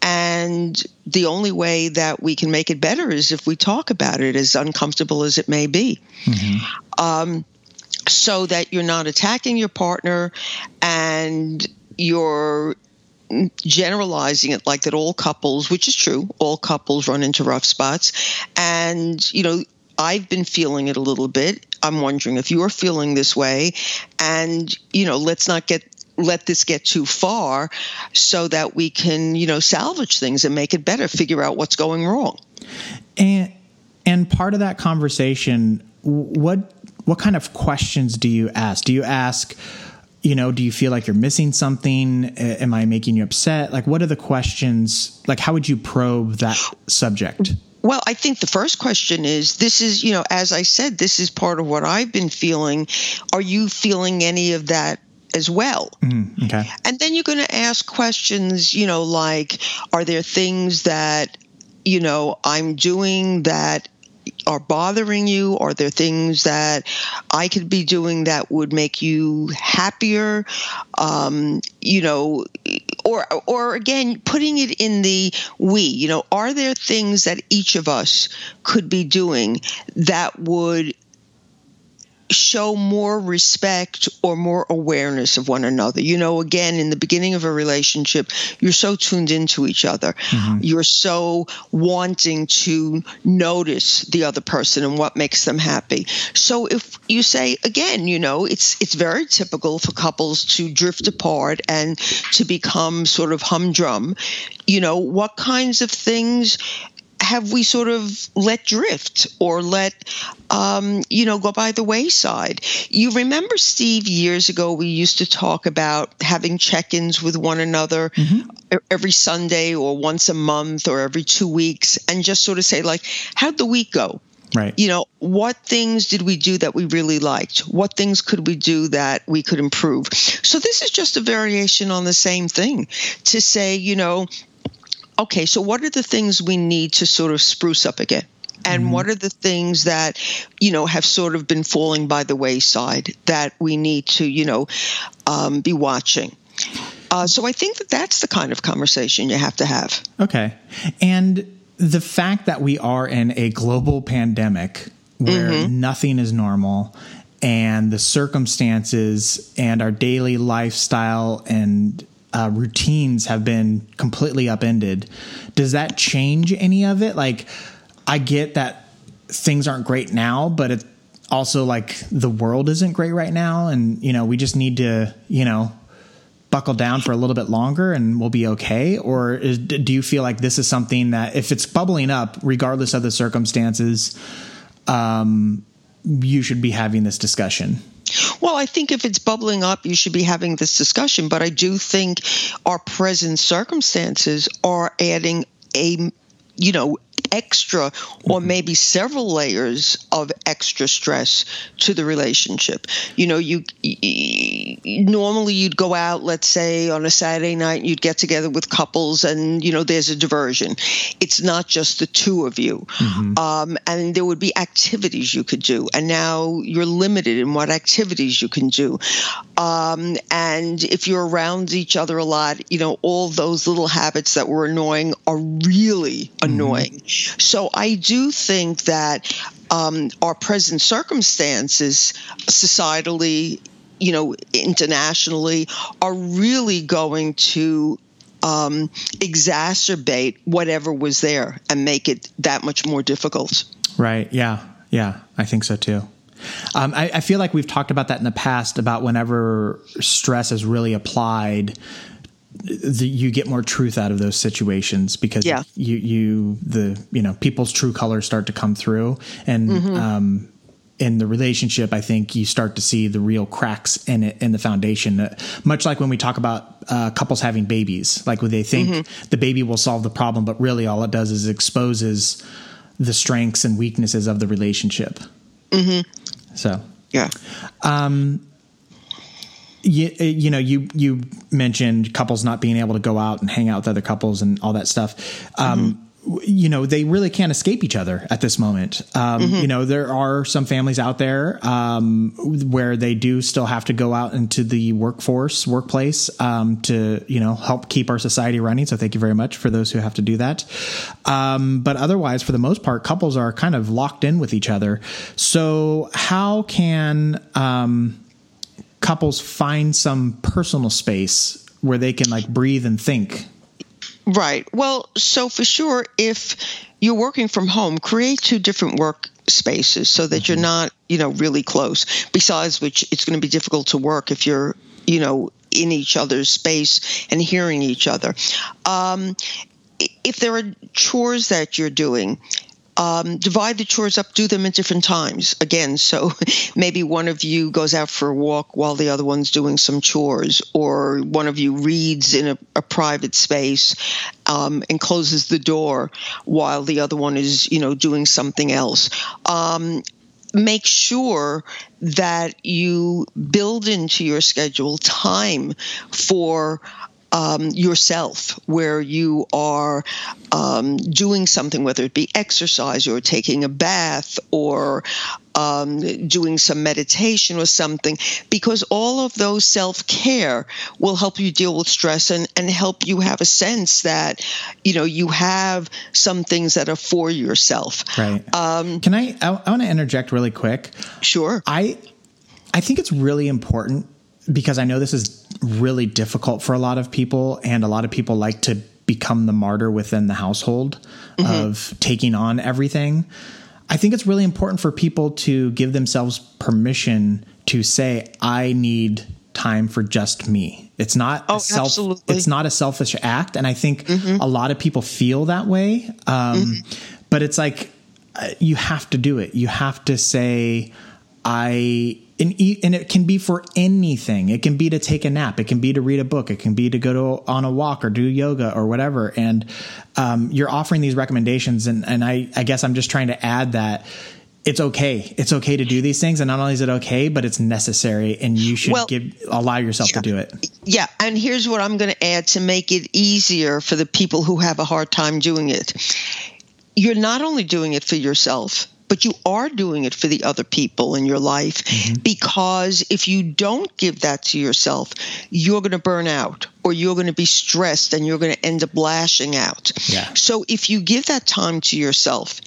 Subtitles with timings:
[0.00, 4.20] And the only way that we can make it better is if we talk about
[4.20, 6.00] it, as uncomfortable as it may be.
[6.24, 7.04] Mm-hmm.
[7.04, 7.44] Um,
[8.08, 10.32] so that you're not attacking your partner
[10.80, 11.66] and
[11.98, 12.76] you're
[13.56, 18.46] generalizing it like that all couples, which is true, all couples run into rough spots.
[18.56, 19.62] And, you know,
[19.98, 21.66] I've been feeling it a little bit.
[21.82, 23.72] I'm wondering if you're feeling this way.
[24.18, 25.84] And, you know, let's not get
[26.16, 27.70] let this get too far
[28.12, 31.76] so that we can, you know, salvage things and make it better, figure out what's
[31.76, 32.38] going wrong.
[33.16, 33.52] And
[34.04, 36.72] and part of that conversation, what
[37.04, 38.84] what kind of questions do you ask?
[38.84, 39.56] Do you ask
[40.20, 42.24] you know, do you feel like you're missing something?
[42.36, 43.72] Am I making you upset?
[43.72, 45.22] Like, what are the questions?
[45.28, 47.52] Like, how would you probe that subject?
[47.82, 51.20] Well, I think the first question is this is, you know, as I said, this
[51.20, 52.88] is part of what I've been feeling.
[53.32, 55.00] Are you feeling any of that
[55.34, 55.90] as well.
[56.02, 56.68] Mm, okay.
[56.84, 59.58] And then you're going to ask questions, you know, like,
[59.92, 61.36] are there things that,
[61.84, 63.88] you know, I'm doing that
[64.48, 65.58] are bothering you?
[65.58, 66.86] Are there things that
[67.30, 70.46] I could be doing that would make you happier?
[70.96, 72.46] Um, you know,
[73.04, 75.82] or or again, putting it in the we.
[75.82, 78.30] You know, are there things that each of us
[78.62, 79.60] could be doing
[79.96, 80.94] that would
[82.30, 86.00] show more respect or more awareness of one another.
[86.00, 88.28] You know, again, in the beginning of a relationship,
[88.60, 90.12] you're so tuned into each other.
[90.12, 90.58] Mm-hmm.
[90.62, 96.06] You're so wanting to notice the other person and what makes them happy.
[96.34, 101.08] So if you say again, you know, it's it's very typical for couples to drift
[101.08, 101.98] apart and
[102.34, 104.16] to become sort of humdrum.
[104.66, 106.58] You know, what kinds of things
[107.20, 109.94] have we sort of let drift or let
[110.50, 115.26] um, you know go by the wayside you remember steve years ago we used to
[115.28, 118.76] talk about having check-ins with one another mm-hmm.
[118.90, 122.82] every sunday or once a month or every two weeks and just sort of say
[122.82, 123.02] like
[123.34, 124.20] how'd the week go
[124.54, 124.74] Right.
[124.76, 127.60] You know, what things did we do that we really liked?
[127.60, 130.06] What things could we do that we could improve?
[130.12, 132.86] So, this is just a variation on the same thing
[133.24, 134.26] to say, you know,
[135.18, 138.24] okay, so what are the things we need to sort of spruce up again?
[138.64, 138.92] And mm-hmm.
[138.92, 140.20] what are the things that,
[140.60, 144.44] you know, have sort of been falling by the wayside that we need to, you
[144.44, 144.66] know,
[145.26, 146.36] um, be watching?
[147.10, 150.02] Uh, so I think that that's the kind of conversation you have to have.
[150.20, 150.54] Okay.
[151.00, 155.80] And the fact that we are in a global pandemic where mm-hmm.
[155.80, 156.94] nothing is normal
[157.40, 165.08] and the circumstances and our daily lifestyle and uh, routines have been completely upended.
[165.54, 167.16] Does that change any of it?
[167.16, 167.46] Like,
[168.06, 168.88] I get that
[169.28, 170.84] things aren't great now, but it
[171.30, 175.14] also like the world isn't great right now, and you know we just need to
[175.28, 175.72] you know
[176.50, 180.00] buckle down for a little bit longer and we'll be okay or is, do you
[180.00, 184.18] feel like this is something that if it's bubbling up regardless of the circumstances
[184.86, 185.64] um,
[186.04, 187.76] you should be having this discussion
[188.40, 191.28] well, I think if it's bubbling up, you should be having this discussion.
[191.28, 192.20] But I do think
[192.64, 196.10] our present circumstances are adding a,
[196.56, 196.98] you know,
[197.32, 197.86] extra
[198.24, 198.46] or mm-hmm.
[198.46, 201.44] maybe several layers of extra stress
[201.78, 202.86] to the relationship.
[203.16, 203.64] You know, you,
[204.84, 209.24] normally you'd go out, let's say on a Saturday night, you'd get together with couples,
[209.24, 210.76] and you know there's a diversion.
[211.20, 213.38] It's not just the two of you, mm-hmm.
[213.38, 217.70] um, and there would be activities you could do, and now you're limited in what
[217.70, 218.98] activities you can do.
[219.56, 224.34] Um, and if you're around each other a lot, you know all those little habits
[224.34, 226.44] that were annoying are really mm-hmm.
[227.38, 229.32] So I do think that
[229.70, 232.14] um, our present circumstances
[232.46, 233.60] societally
[234.00, 235.68] you know, internationally,
[236.00, 237.98] are really going to
[238.42, 243.64] um, exacerbate whatever was there and make it that much more difficult.
[243.96, 244.32] Right.
[244.32, 244.64] Yeah.
[244.90, 245.18] Yeah.
[245.36, 246.08] I think so too.
[246.74, 250.52] Um, I, I, feel like we've talked about that in the past about whenever stress
[250.52, 251.76] is really applied,
[252.64, 255.62] the, you get more truth out of those situations because yeah.
[255.74, 259.96] you you the you know people's true colors start to come through and mm-hmm.
[259.96, 260.52] um,
[260.98, 264.52] in the relationship, I think you start to see the real cracks in it in
[264.52, 265.20] the foundation.
[265.20, 268.88] Uh, much like when we talk about uh, couples having babies, like when they think
[268.88, 269.28] mm-hmm.
[269.30, 272.44] the baby will solve the problem, but really all it does is exposes
[272.98, 275.20] the strengths and weaknesses of the relationship.
[275.70, 276.54] Mm-hmm.
[276.56, 277.28] So yeah.
[277.82, 278.47] Um,
[279.82, 283.68] you, you know, you you mentioned couples not being able to go out and hang
[283.68, 285.48] out with other couples and all that stuff.
[285.58, 286.04] Um, mm-hmm
[286.42, 289.02] you know they really can't escape each other at this moment.
[289.14, 289.54] Um, mm-hmm.
[289.56, 293.92] You know there are some families out there um, where they do still have to
[293.92, 298.86] go out into the workforce, workplace um, to you know help keep our society running.
[298.86, 300.64] So thank you very much for those who have to do that.
[301.24, 304.68] Um, but otherwise, for the most part, couples are kind of locked in with each
[304.68, 305.00] other.
[305.36, 308.18] So how can um,
[309.08, 313.46] couples find some personal space where they can like breathe and think?
[314.26, 314.68] Right.
[314.74, 316.56] Well, so for sure, if
[317.00, 320.52] you're working from home, create two different work spaces so that mm-hmm.
[320.52, 322.26] you're not, you know, really close.
[322.32, 326.18] Besides which, it's going to be difficult to work if you're, you know, in each
[326.18, 328.34] other's space and hearing each other.
[328.84, 329.36] Um,
[330.22, 332.38] if there are chores that you're doing,
[332.98, 335.54] um, divide the chores up, do them at different times.
[335.60, 336.32] Again, so
[336.76, 340.00] maybe one of you goes out for a walk while the other one's doing some
[340.00, 343.94] chores, or one of you reads in a, a private space
[344.46, 346.10] um, and closes the door
[346.44, 349.10] while the other one is, you know, doing something else.
[349.46, 350.02] Um,
[350.52, 351.62] make sure
[352.00, 355.74] that you build into your schedule time
[356.10, 356.80] for
[357.32, 360.04] um, yourself, where you are
[360.52, 365.04] um, doing something, whether it be exercise or taking a bath or
[365.54, 368.16] um, doing some meditation or something,
[368.48, 370.66] because all of those self care
[370.98, 374.44] will help you deal with stress and, and help you have a sense that
[374.84, 378.04] you know you have some things that are for yourself.
[378.16, 378.42] Right.
[378.54, 379.36] Um, Can I?
[379.42, 380.90] I, I want to interject really quick.
[381.20, 381.62] Sure.
[381.66, 381.98] I
[382.72, 384.06] I think it's really important
[384.52, 388.04] because I know this is really difficult for a lot of people, and a lot
[388.04, 391.00] of people like to become the martyr within the household
[391.38, 391.66] mm-hmm.
[391.66, 393.24] of taking on everything.
[393.88, 399.26] I think it's really important for people to give themselves permission to say, I need
[399.54, 400.92] time for just me.
[400.98, 402.36] It's not oh, a self, absolutely.
[402.36, 403.56] it's not a selfish act.
[403.56, 404.40] And I think mm-hmm.
[404.40, 406.06] a lot of people feel that way.
[406.26, 407.24] Um, mm-hmm.
[407.30, 407.90] but it's like,
[408.36, 409.54] uh, you have to do it.
[409.54, 410.92] You have to say,
[411.44, 412.52] I and,
[412.84, 414.48] and it can be for anything.
[414.48, 415.58] It can be to take a nap.
[415.58, 416.50] It can be to read a book.
[416.50, 419.32] It can be to go to, on a walk or do yoga or whatever.
[419.36, 419.64] And
[420.16, 423.72] um, you're offering these recommendations, and and I I guess I'm just trying to add
[423.72, 424.06] that
[424.64, 425.34] it's okay.
[425.36, 428.38] It's okay to do these things, and not only is it okay, but it's necessary,
[428.38, 430.70] and you should well, give allow yourself to do it.
[430.84, 434.42] Yeah, and here's what I'm going to add to make it easier for the people
[434.42, 435.92] who have a hard time doing it.
[436.94, 440.64] You're not only doing it for yourself but you are doing it for the other
[440.64, 442.20] people in your life mm-hmm.
[442.22, 445.12] because if you don't give that to yourself,
[445.50, 448.66] you're going to burn out or you're going to be stressed and you're going to
[448.66, 449.92] end up lashing out.
[450.08, 450.32] Yeah.
[450.34, 452.60] So if you give that time to yourself,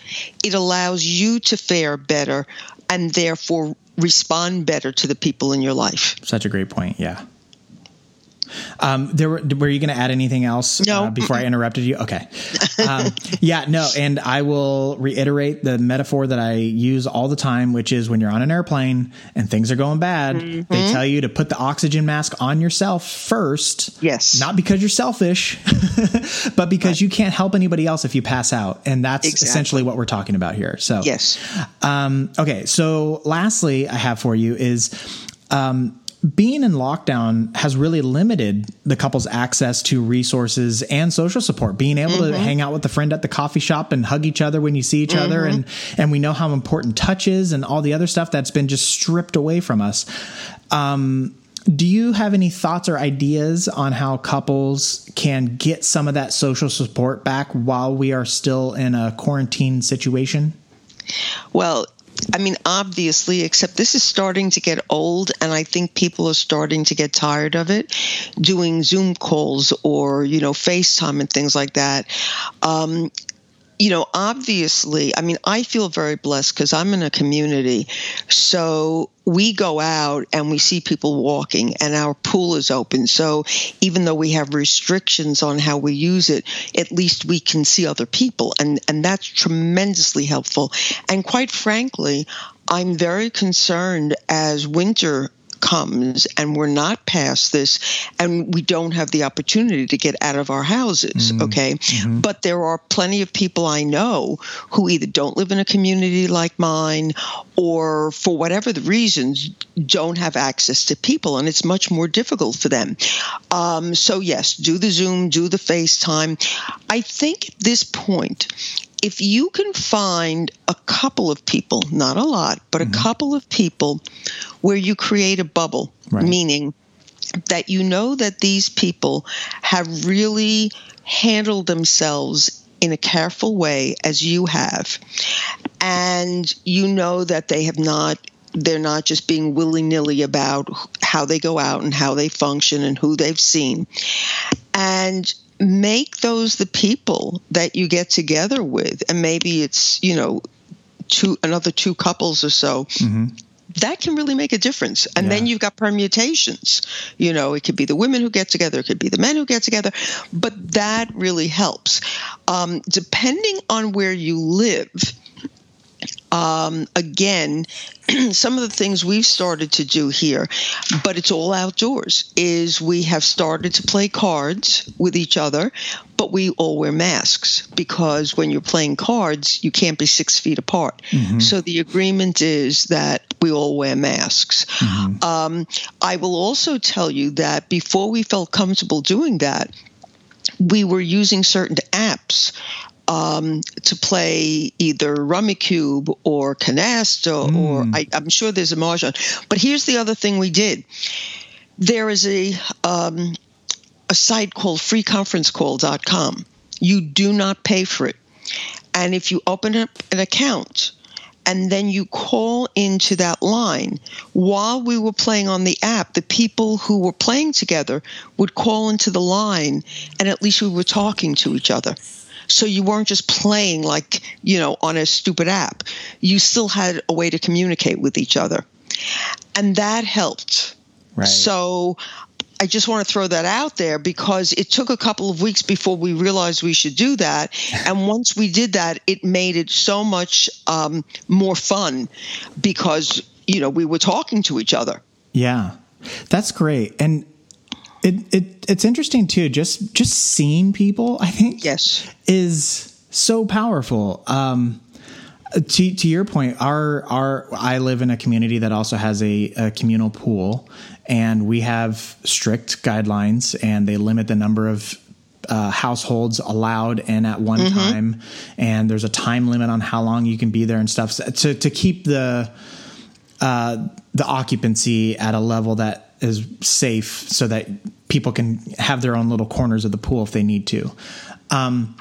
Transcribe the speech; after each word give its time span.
it 0.43 0.53
allows 0.53 1.03
you 1.03 1.39
to 1.41 1.57
fare 1.57 1.97
better 1.97 2.45
and 2.89 3.11
therefore 3.11 3.75
respond 3.97 4.65
better 4.65 4.91
to 4.91 5.07
the 5.07 5.15
people 5.15 5.53
in 5.53 5.61
your 5.61 5.73
life. 5.73 6.17
Such 6.23 6.45
a 6.45 6.49
great 6.49 6.69
point. 6.69 6.99
Yeah. 6.99 7.25
Um, 8.81 9.09
there 9.13 9.29
were, 9.29 9.41
were 9.57 9.69
you 9.69 9.79
going 9.79 9.95
to 9.95 9.95
add 9.95 10.11
anything 10.11 10.43
else 10.43 10.85
no. 10.85 11.05
uh, 11.05 11.09
before 11.11 11.35
I 11.35 11.45
interrupted 11.45 11.83
you? 11.83 11.97
Okay. 11.97 12.27
Um, 12.81 13.13
yeah, 13.41 13.65
no. 13.67 13.87
And 13.95 14.19
I 14.19 14.41
will 14.41 14.97
reiterate 14.97 15.63
the 15.63 15.77
metaphor 15.77 16.25
that 16.25 16.39
I 16.39 16.53
use 16.53 17.05
all 17.05 17.27
the 17.27 17.35
time, 17.35 17.73
which 17.73 17.91
is 17.91 18.09
when 18.09 18.19
you're 18.19 18.31
on 18.31 18.41
an 18.41 18.49
airplane 18.49 19.13
and 19.35 19.47
things 19.47 19.71
are 19.71 19.75
going 19.75 19.99
bad, 19.99 20.37
mm-hmm. 20.37 20.73
they 20.73 20.91
tell 20.91 21.05
you 21.05 21.21
to 21.21 21.29
put 21.29 21.49
the 21.49 21.57
oxygen 21.57 22.07
mask 22.07 22.41
on 22.41 22.59
yourself 22.59 23.07
first. 23.07 24.01
Yes. 24.01 24.39
Not 24.39 24.55
because 24.55 24.81
you're 24.81 24.89
selfish, 24.89 25.59
but 26.55 26.71
because 26.71 26.93
right. 26.93 27.01
you 27.01 27.09
can't 27.09 27.35
help 27.35 27.53
anybody 27.53 27.85
else 27.85 28.03
if 28.03 28.15
you 28.15 28.23
pass 28.23 28.51
out. 28.51 28.81
And 28.87 29.05
that's 29.05 29.27
exactly. 29.27 29.49
essentially 29.49 29.83
what 29.83 29.95
we're 29.95 30.05
talking 30.05 30.33
about 30.33 30.55
here. 30.55 30.77
So, 30.77 31.01
yes. 31.03 31.37
Um, 31.83 32.31
okay. 32.39 32.65
So, 32.65 33.21
lastly, 33.25 33.87
I 33.87 33.95
have 33.95 34.19
for 34.19 34.35
you 34.35 34.55
is 34.55 34.89
um, 35.51 36.00
being 36.35 36.63
in 36.63 36.73
lockdown 36.73 37.55
has 37.55 37.75
really 37.75 38.01
limited 38.01 38.67
the 38.83 38.95
couple's 38.95 39.25
access 39.25 39.81
to 39.81 40.01
resources 40.01 40.83
and 40.83 41.11
social 41.11 41.41
support. 41.41 41.77
Being 41.77 41.97
able 41.97 42.13
mm-hmm. 42.13 42.33
to 42.33 42.37
hang 42.37 42.61
out 42.61 42.73
with 42.73 42.85
a 42.85 42.89
friend 42.89 43.11
at 43.11 43.23
the 43.23 43.27
coffee 43.27 43.59
shop 43.59 43.91
and 43.91 44.05
hug 44.05 44.25
each 44.25 44.39
other 44.39 44.61
when 44.61 44.75
you 44.75 44.83
see 44.83 45.01
each 45.01 45.11
mm-hmm. 45.11 45.23
other, 45.23 45.45
and 45.45 45.65
and 45.97 46.11
we 46.11 46.19
know 46.19 46.33
how 46.33 46.53
important 46.53 46.95
touch 46.95 47.27
is 47.27 47.53
and 47.53 47.65
all 47.65 47.81
the 47.81 47.93
other 47.93 48.07
stuff 48.07 48.29
that's 48.29 48.51
been 48.51 48.67
just 48.67 48.87
stripped 48.87 49.35
away 49.35 49.59
from 49.61 49.81
us. 49.81 50.05
Um, 50.69 51.35
do 51.75 51.87
you 51.87 52.13
have 52.13 52.33
any 52.33 52.49
thoughts 52.49 52.87
or 52.89 52.97
ideas 52.97 53.67
on 53.67 53.91
how 53.91 54.17
couples 54.17 55.09
can 55.15 55.57
get 55.57 55.85
some 55.85 56.07
of 56.07 56.15
that 56.15 56.33
social 56.33 56.69
support 56.69 57.23
back 57.23 57.51
while 57.51 57.95
we 57.95 58.13
are 58.13 58.25
still 58.25 58.73
in 58.73 58.95
a 58.95 59.13
quarantine 59.17 59.81
situation? 59.81 60.53
Well, 61.53 61.85
I 62.33 62.37
mean, 62.37 62.55
obviously, 62.65 63.41
except 63.41 63.75
this 63.75 63.95
is 63.95 64.03
starting 64.03 64.51
to 64.51 64.61
get 64.61 64.79
old, 64.89 65.31
and 65.41 65.51
I 65.51 65.63
think 65.63 65.93
people 65.93 66.27
are 66.29 66.33
starting 66.33 66.85
to 66.85 66.95
get 66.95 67.13
tired 67.13 67.55
of 67.55 67.69
it, 67.69 67.95
doing 68.39 68.83
Zoom 68.83 69.15
calls 69.15 69.73
or, 69.83 70.23
you 70.23 70.41
know, 70.41 70.53
FaceTime 70.53 71.19
and 71.19 71.29
things 71.29 71.55
like 71.55 71.73
that. 71.73 72.07
Um, 72.61 73.11
you 73.81 73.89
know, 73.89 74.05
obviously, 74.13 75.11
I 75.17 75.21
mean, 75.21 75.37
I 75.43 75.63
feel 75.63 75.89
very 75.89 76.15
blessed 76.15 76.53
because 76.53 76.71
I'm 76.71 76.93
in 76.93 77.01
a 77.01 77.09
community. 77.09 77.87
So 78.29 79.09
we 79.25 79.53
go 79.53 79.79
out 79.79 80.27
and 80.31 80.51
we 80.51 80.59
see 80.59 80.81
people 80.81 81.23
walking, 81.23 81.77
and 81.77 81.95
our 81.95 82.13
pool 82.13 82.57
is 82.57 82.69
open. 82.69 83.07
So 83.07 83.43
even 83.81 84.05
though 84.05 84.13
we 84.13 84.33
have 84.33 84.53
restrictions 84.53 85.41
on 85.41 85.57
how 85.57 85.79
we 85.79 85.93
use 85.93 86.29
it, 86.29 86.45
at 86.77 86.91
least 86.91 87.25
we 87.25 87.39
can 87.39 87.65
see 87.65 87.87
other 87.87 88.05
people. 88.05 88.53
And, 88.59 88.79
and 88.87 89.03
that's 89.03 89.25
tremendously 89.25 90.25
helpful. 90.25 90.71
And 91.09 91.25
quite 91.25 91.49
frankly, 91.49 92.27
I'm 92.67 92.99
very 92.99 93.31
concerned 93.31 94.15
as 94.29 94.67
winter 94.67 95.31
comes 95.61 96.27
and 96.37 96.55
we're 96.55 96.67
not 96.67 97.05
past 97.05 97.51
this 97.51 98.09
and 98.19 98.53
we 98.53 98.61
don't 98.61 98.91
have 98.91 99.11
the 99.11 99.23
opportunity 99.23 99.87
to 99.87 99.97
get 99.97 100.15
out 100.21 100.35
of 100.35 100.49
our 100.49 100.63
houses, 100.63 101.31
mm-hmm. 101.31 101.43
okay? 101.43 101.73
Mm-hmm. 101.73 102.19
But 102.21 102.41
there 102.41 102.63
are 102.63 102.77
plenty 102.77 103.21
of 103.21 103.31
people 103.31 103.65
I 103.65 103.83
know 103.83 104.37
who 104.71 104.89
either 104.89 105.05
don't 105.05 105.37
live 105.37 105.51
in 105.51 105.59
a 105.59 105.65
community 105.65 106.27
like 106.27 106.57
mine 106.59 107.13
or 107.55 108.11
for 108.11 108.37
whatever 108.37 108.73
the 108.73 108.81
reasons 108.81 109.49
don't 109.85 110.17
have 110.17 110.35
access 110.35 110.85
to 110.85 110.95
people 110.95 111.37
and 111.37 111.47
it's 111.47 111.63
much 111.63 111.91
more 111.91 112.07
difficult 112.07 112.55
for 112.55 112.69
them. 112.69 112.97
Um, 113.49 113.95
so, 113.95 114.19
yes, 114.19 114.55
do 114.55 114.77
the 114.77 114.89
Zoom, 114.89 115.29
do 115.29 115.47
the 115.47 115.57
FaceTime. 115.57 116.37
I 116.89 117.01
think 117.01 117.49
at 117.49 117.59
this 117.59 117.83
point, 117.83 118.47
if 119.01 119.21
you 119.21 119.49
can 119.49 119.73
find 119.73 120.51
a 120.67 120.75
couple 120.85 121.31
of 121.31 121.45
people, 121.45 121.83
not 121.91 122.17
a 122.17 122.23
lot, 122.23 122.59
but 122.71 122.81
mm-hmm. 122.81 122.93
a 122.93 122.97
couple 122.97 123.35
of 123.35 123.47
people 123.49 124.01
where 124.61 124.77
you 124.77 124.95
create 124.95 125.39
a 125.39 125.43
bubble, 125.45 125.91
right. 126.11 126.23
meaning 126.23 126.73
that 127.49 127.69
you 127.69 127.83
know 127.83 128.15
that 128.15 128.39
these 128.39 128.69
people 128.69 129.25
have 129.61 130.05
really 130.05 130.71
handled 131.03 131.67
themselves 131.67 132.65
in 132.79 132.91
a 132.91 132.97
careful 132.97 133.55
way 133.55 133.95
as 134.03 134.21
you 134.21 134.45
have, 134.45 134.97
and 135.79 136.53
you 136.65 136.87
know 136.87 137.23
that 137.23 137.47
they 137.47 137.63
have 137.63 137.79
not 137.79 138.17
they're 138.53 138.79
not 138.79 139.05
just 139.05 139.27
being 139.27 139.55
willy 139.55 139.81
nilly 139.81 140.23
about 140.23 140.67
how 141.01 141.25
they 141.25 141.39
go 141.39 141.57
out 141.57 141.83
and 141.83 141.93
how 141.93 142.15
they 142.15 142.27
function 142.27 142.83
and 142.83 142.97
who 142.97 143.15
they've 143.15 143.39
seen. 143.39 143.87
And 144.73 145.33
make 145.61 146.17
those 146.17 146.55
the 146.55 146.65
people 146.65 147.41
that 147.51 147.75
you 147.75 147.87
get 147.87 148.09
together 148.09 148.63
with. 148.63 149.03
And 149.09 149.21
maybe 149.21 149.61
it's 149.61 150.03
you 150.03 150.15
know 150.15 150.41
two 151.07 151.37
another 151.43 151.71
two 151.71 151.95
couples 151.95 152.43
or 152.43 152.49
so. 152.49 152.85
Mm-hmm. 152.85 153.27
that 153.79 154.01
can 154.01 154.15
really 154.15 154.35
make 154.35 154.53
a 154.53 154.57
difference. 154.57 155.07
And 155.15 155.25
yeah. 155.25 155.33
then 155.33 155.47
you've 155.47 155.59
got 155.59 155.75
permutations. 155.75 156.81
You 157.17 157.33
know 157.33 157.53
it 157.53 157.63
could 157.63 157.75
be 157.75 157.85
the 157.85 157.95
women 157.95 158.21
who 158.21 158.29
get 158.29 158.49
together. 158.49 158.79
It 158.79 158.87
could 158.87 158.99
be 158.99 159.09
the 159.09 159.21
men 159.21 159.35
who 159.35 159.45
get 159.45 159.63
together. 159.63 159.91
But 160.33 160.73
that 160.73 161.13
really 161.13 161.47
helps. 161.47 162.01
Um, 162.47 162.81
depending 162.89 163.59
on 163.69 163.91
where 163.91 164.13
you 164.13 164.39
live 164.39 164.89
um, 166.31 166.87
again, 166.95 167.65
some 168.31 168.55
of 168.55 168.61
the 168.61 168.75
things 168.75 169.03
we've 169.03 169.25
started 169.25 169.73
to 169.73 169.85
do 169.85 170.09
here, 170.09 170.47
but 171.03 171.17
it's 171.17 171.31
all 171.31 171.53
outdoors, 171.53 172.31
is 172.35 172.81
we 172.81 173.03
have 173.03 173.23
started 173.23 173.75
to 173.75 173.83
play 173.83 174.07
cards 174.07 174.91
with 174.97 175.15
each 175.15 175.37
other, 175.37 175.71
but 176.17 176.31
we 176.31 176.49
all 176.51 176.77
wear 176.77 176.91
masks 176.91 177.67
because 177.75 178.37
when 178.37 178.49
you're 178.49 178.61
playing 178.61 178.95
cards, 178.95 179.63
you 179.63 179.71
can't 179.71 179.97
be 179.97 180.05
six 180.05 180.39
feet 180.39 180.57
apart. 180.57 181.01
Mm-hmm. 181.11 181.39
So 181.39 181.61
the 181.61 181.79
agreement 181.79 182.41
is 182.41 182.85
that 182.85 183.33
we 183.41 183.51
all 183.51 183.77
wear 183.77 183.95
masks. 183.95 184.65
Mm-hmm. 184.65 185.23
Um, 185.23 185.67
I 186.01 186.15
will 186.15 186.35
also 186.35 186.77
tell 186.77 187.11
you 187.11 187.31
that 187.31 187.69
before 187.69 188.09
we 188.09 188.23
felt 188.23 188.51
comfortable 188.51 189.01
doing 189.01 189.39
that, 189.39 189.75
we 190.59 190.83
were 190.83 191.01
using 191.01 191.43
certain 191.43 191.77
apps 191.91 192.53
um, 193.07 193.61
to 193.83 193.95
play 193.95 194.71
either 194.77 195.15
Rummikub 195.15 196.17
or 196.23 196.55
Canasta, 196.55 197.49
mm. 197.49 197.55
or 197.55 197.87
I, 197.93 198.07
am 198.13 198.29
sure 198.29 198.51
there's 198.51 198.71
a 198.71 198.77
Mahjong. 198.77 199.47
But 199.49 199.61
here's 199.61 199.85
the 199.85 199.97
other 199.97 200.15
thing 200.15 200.37
we 200.37 200.49
did. 200.49 200.83
There 201.77 202.09
is 202.09 202.27
a 202.27 202.53
um, 202.83 203.33
a 204.09 204.13
site 204.13 204.53
called 204.53 204.79
freeconferencecall.com. 204.79 206.45
You 206.79 207.01
do 207.01 207.33
not 207.33 207.63
pay 207.63 207.83
for 207.83 208.07
it, 208.07 208.15
and 208.93 209.15
if 209.15 209.31
you 209.31 209.41
open 209.47 209.75
up 209.75 209.89
an 210.11 210.19
account 210.19 210.91
and 211.45 211.71
then 211.71 211.89
you 211.89 212.05
call 212.05 212.67
into 212.75 213.15
that 213.17 213.41
line. 213.41 213.99
While 214.33 214.83
we 214.83 214.97
were 214.97 215.13
playing 215.13 215.47
on 215.47 215.63
the 215.63 215.77
app, 215.81 216.13
the 216.13 216.21
people 216.21 216.77
who 216.77 216.99
were 216.99 217.13
playing 217.13 217.53
together 217.53 218.03
would 218.37 218.55
call 218.55 218.89
into 218.89 219.09
the 219.09 219.21
line, 219.21 219.83
and 220.19 220.29
at 220.29 220.41
least 220.41 220.61
we 220.61 220.69
were 220.69 220.83
talking 220.83 221.35
to 221.35 221.55
each 221.55 221.71
other. 221.71 221.95
So 222.51 222.65
you 222.65 222.83
weren't 222.83 223.07
just 223.07 223.27
playing 223.27 223.83
like, 223.83 224.21
you 224.43 224.59
know, 224.59 224.77
on 224.81 224.97
a 224.97 225.05
stupid 225.05 225.47
app. 225.47 225.83
You 226.19 226.39
still 226.39 226.67
had 226.67 227.01
a 227.07 227.13
way 227.13 227.29
to 227.29 227.39
communicate 227.39 227.99
with 227.99 228.17
each 228.17 228.37
other. 228.37 228.65
And 229.55 229.75
that 229.77 230.03
helped. 230.03 230.75
Right. 231.15 231.27
So 231.27 231.97
I 232.59 232.67
just 232.67 232.87
want 232.87 233.05
to 233.05 233.11
throw 233.11 233.27
that 233.27 233.45
out 233.45 233.77
there 233.77 233.97
because 233.97 234.53
it 234.53 234.69
took 234.69 234.91
a 234.91 234.97
couple 234.97 235.31
of 235.31 235.41
weeks 235.41 235.63
before 235.63 235.97
we 235.97 236.13
realized 236.13 236.61
we 236.61 236.73
should 236.73 236.95
do 236.95 237.15
that. 237.17 237.51
And 237.87 238.07
once 238.07 238.35
we 238.35 238.51
did 238.51 238.73
that, 238.73 238.99
it 239.07 239.23
made 239.23 239.55
it 239.55 239.69
so 239.69 240.03
much 240.03 240.49
um, 240.67 241.03
more 241.27 241.55
fun 241.55 242.07
because, 242.59 243.23
you 243.47 243.59
know, 243.59 243.69
we 243.69 243.85
were 243.85 243.97
talking 243.97 244.43
to 244.43 244.59
each 244.59 244.73
other. 244.73 245.01
Yeah, 245.33 245.71
that's 246.29 246.51
great. 246.51 247.01
And 247.01 247.25
it, 248.03 248.33
it 248.33 248.65
it's 248.69 248.85
interesting 248.85 249.27
too. 249.27 249.49
Just 249.49 249.93
just 249.93 250.13
seeing 250.13 250.73
people, 250.73 251.17
I 251.19 251.29
think, 251.31 251.63
yes, 251.63 252.13
is 252.27 252.99
so 253.09 253.45
powerful. 253.45 254.23
Um, 254.27 254.81
to 255.53 255.95
to 255.95 256.07
your 256.07 256.25
point, 256.25 256.57
our 256.61 257.03
our 257.05 257.47
I 257.51 257.77
live 257.79 258.01
in 258.01 258.09
a 258.09 258.17
community 258.17 258.59
that 258.59 258.71
also 258.71 258.97
has 258.97 259.21
a, 259.21 259.53
a 259.57 259.71
communal 259.71 260.09
pool, 260.09 260.69
and 261.05 261.45
we 261.45 261.61
have 261.61 262.15
strict 262.23 262.83
guidelines, 262.83 263.55
and 263.61 263.87
they 263.87 263.97
limit 263.97 264.27
the 264.27 264.35
number 264.35 264.67
of 264.67 264.97
uh, 265.49 265.69
households 265.69 266.39
allowed 266.39 267.01
and 267.01 267.27
at 267.27 267.41
one 267.41 267.59
mm-hmm. 267.59 267.77
time, 267.77 268.21
and 268.57 268.89
there's 268.89 269.03
a 269.03 269.09
time 269.09 269.49
limit 269.49 269.69
on 269.69 269.81
how 269.81 270.01
long 270.01 270.25
you 270.25 270.37
can 270.37 270.49
be 270.49 270.65
there 270.65 270.77
and 270.77 270.89
stuff 270.89 271.15
to 271.15 271.53
to 271.53 271.69
keep 271.69 272.05
the 272.05 272.49
uh, 273.41 273.87
the 274.13 274.25
occupancy 274.25 275.17
at 275.17 275.35
a 275.35 275.39
level 275.39 275.75
that 275.75 276.10
is 276.21 276.47
safe 276.61 277.29
so 277.29 277.47
that 277.47 277.67
people 278.07 278.31
can 278.31 278.57
have 278.77 279.01
their 279.01 279.15
own 279.15 279.29
little 279.29 279.45
corners 279.45 279.85
of 279.85 279.91
the 279.91 279.97
pool 279.97 280.23
if 280.23 280.31
they 280.31 280.43
need 280.43 280.67
to. 280.67 280.91
Um, 281.49 281.97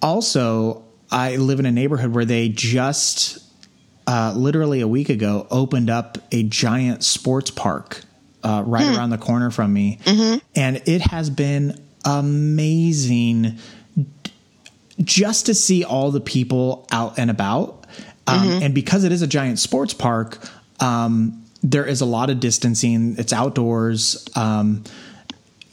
also, 0.00 0.84
I 1.10 1.36
live 1.36 1.60
in 1.60 1.66
a 1.66 1.72
neighborhood 1.72 2.14
where 2.14 2.24
they 2.24 2.48
just 2.48 3.38
uh, 4.06 4.32
literally 4.36 4.80
a 4.80 4.88
week 4.88 5.08
ago 5.08 5.46
opened 5.50 5.90
up 5.90 6.18
a 6.32 6.42
giant 6.42 7.04
sports 7.04 7.50
park 7.50 8.02
uh, 8.42 8.62
right 8.66 8.86
hmm. 8.86 8.96
around 8.96 9.10
the 9.10 9.18
corner 9.18 9.50
from 9.50 9.72
me, 9.72 9.98
mm-hmm. 10.04 10.38
and 10.54 10.82
it 10.86 11.02
has 11.02 11.28
been 11.28 11.84
amazing 12.04 13.58
just 15.02 15.46
to 15.46 15.54
see 15.54 15.84
all 15.84 16.10
the 16.10 16.20
people 16.20 16.86
out 16.90 17.18
and 17.18 17.30
about. 17.30 17.86
Um, 18.26 18.40
mm-hmm. 18.40 18.62
And 18.62 18.74
because 18.74 19.04
it 19.04 19.12
is 19.12 19.22
a 19.22 19.26
giant 19.26 19.58
sports 19.58 19.94
park, 19.94 20.38
um, 20.80 21.44
there 21.62 21.86
is 21.86 22.00
a 22.00 22.06
lot 22.06 22.30
of 22.30 22.40
distancing. 22.40 23.16
It's 23.18 23.32
outdoors. 23.32 24.28
Um, 24.36 24.84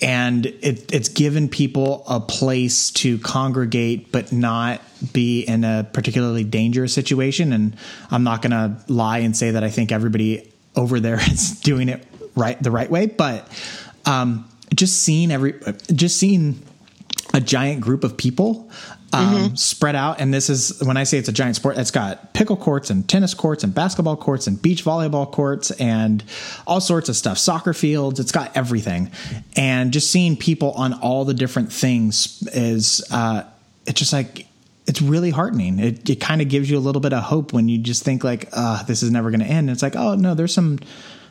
and 0.01 0.45
it, 0.45 0.93
it's 0.93 1.09
given 1.09 1.47
people 1.47 2.03
a 2.07 2.19
place 2.19 2.91
to 2.91 3.17
congregate 3.19 4.11
but 4.11 4.31
not 4.31 4.81
be 5.13 5.41
in 5.41 5.63
a 5.63 5.87
particularly 5.93 6.43
dangerous 6.43 6.93
situation 6.93 7.53
and 7.53 7.75
i'm 8.11 8.23
not 8.23 8.41
going 8.41 8.51
to 8.51 8.77
lie 8.91 9.19
and 9.19 9.35
say 9.37 9.51
that 9.51 9.63
i 9.63 9.69
think 9.69 9.91
everybody 9.91 10.51
over 10.75 10.99
there 10.99 11.15
is 11.31 11.59
doing 11.61 11.89
it 11.89 12.05
right 12.35 12.61
the 12.61 12.71
right 12.71 12.89
way 12.89 13.05
but 13.05 13.47
um, 14.05 14.47
just 14.75 15.01
seeing 15.01 15.31
every 15.31 15.59
just 15.93 16.17
seeing 16.17 16.61
a 17.33 17.41
giant 17.41 17.81
group 17.81 18.03
of 18.03 18.17
people 18.17 18.69
um, 19.15 19.35
mm-hmm. 19.35 19.55
spread 19.55 19.95
out. 19.95 20.19
And 20.19 20.33
this 20.33 20.49
is 20.49 20.81
when 20.83 20.97
I 20.97 21.03
say 21.03 21.17
it's 21.17 21.29
a 21.29 21.33
giant 21.33 21.55
sport, 21.55 21.77
it's 21.77 21.91
got 21.91 22.33
pickle 22.33 22.57
courts 22.57 22.89
and 22.89 23.07
tennis 23.07 23.33
courts 23.33 23.63
and 23.63 23.73
basketball 23.73 24.17
courts 24.17 24.47
and 24.47 24.61
beach 24.61 24.83
volleyball 24.83 25.31
courts 25.31 25.71
and 25.71 26.23
all 26.67 26.81
sorts 26.81 27.09
of 27.09 27.15
stuff, 27.15 27.37
soccer 27.37 27.73
fields. 27.73 28.19
It's 28.19 28.31
got 28.31 28.55
everything. 28.55 29.11
And 29.55 29.93
just 29.93 30.11
seeing 30.11 30.35
people 30.35 30.71
on 30.71 30.93
all 30.93 31.25
the 31.25 31.33
different 31.33 31.71
things 31.71 32.45
is, 32.53 33.03
uh, 33.11 33.43
it's 33.85 33.99
just 33.99 34.13
like, 34.13 34.47
it's 34.87 35.01
really 35.01 35.31
heartening. 35.31 35.79
It, 35.79 36.09
it 36.09 36.21
kind 36.21 36.41
of 36.41 36.49
gives 36.49 36.69
you 36.69 36.77
a 36.77 36.79
little 36.79 37.01
bit 37.01 37.13
of 37.13 37.23
hope 37.23 37.53
when 37.53 37.69
you 37.69 37.79
just 37.79 38.03
think 38.03 38.23
like, 38.23 38.49
uh, 38.51 38.83
this 38.83 39.01
is 39.01 39.11
never 39.11 39.31
going 39.31 39.39
to 39.39 39.47
end. 39.47 39.69
It's 39.69 39.81
like, 39.81 39.95
oh 39.95 40.15
no, 40.15 40.35
there's 40.35 40.53
some 40.53 40.79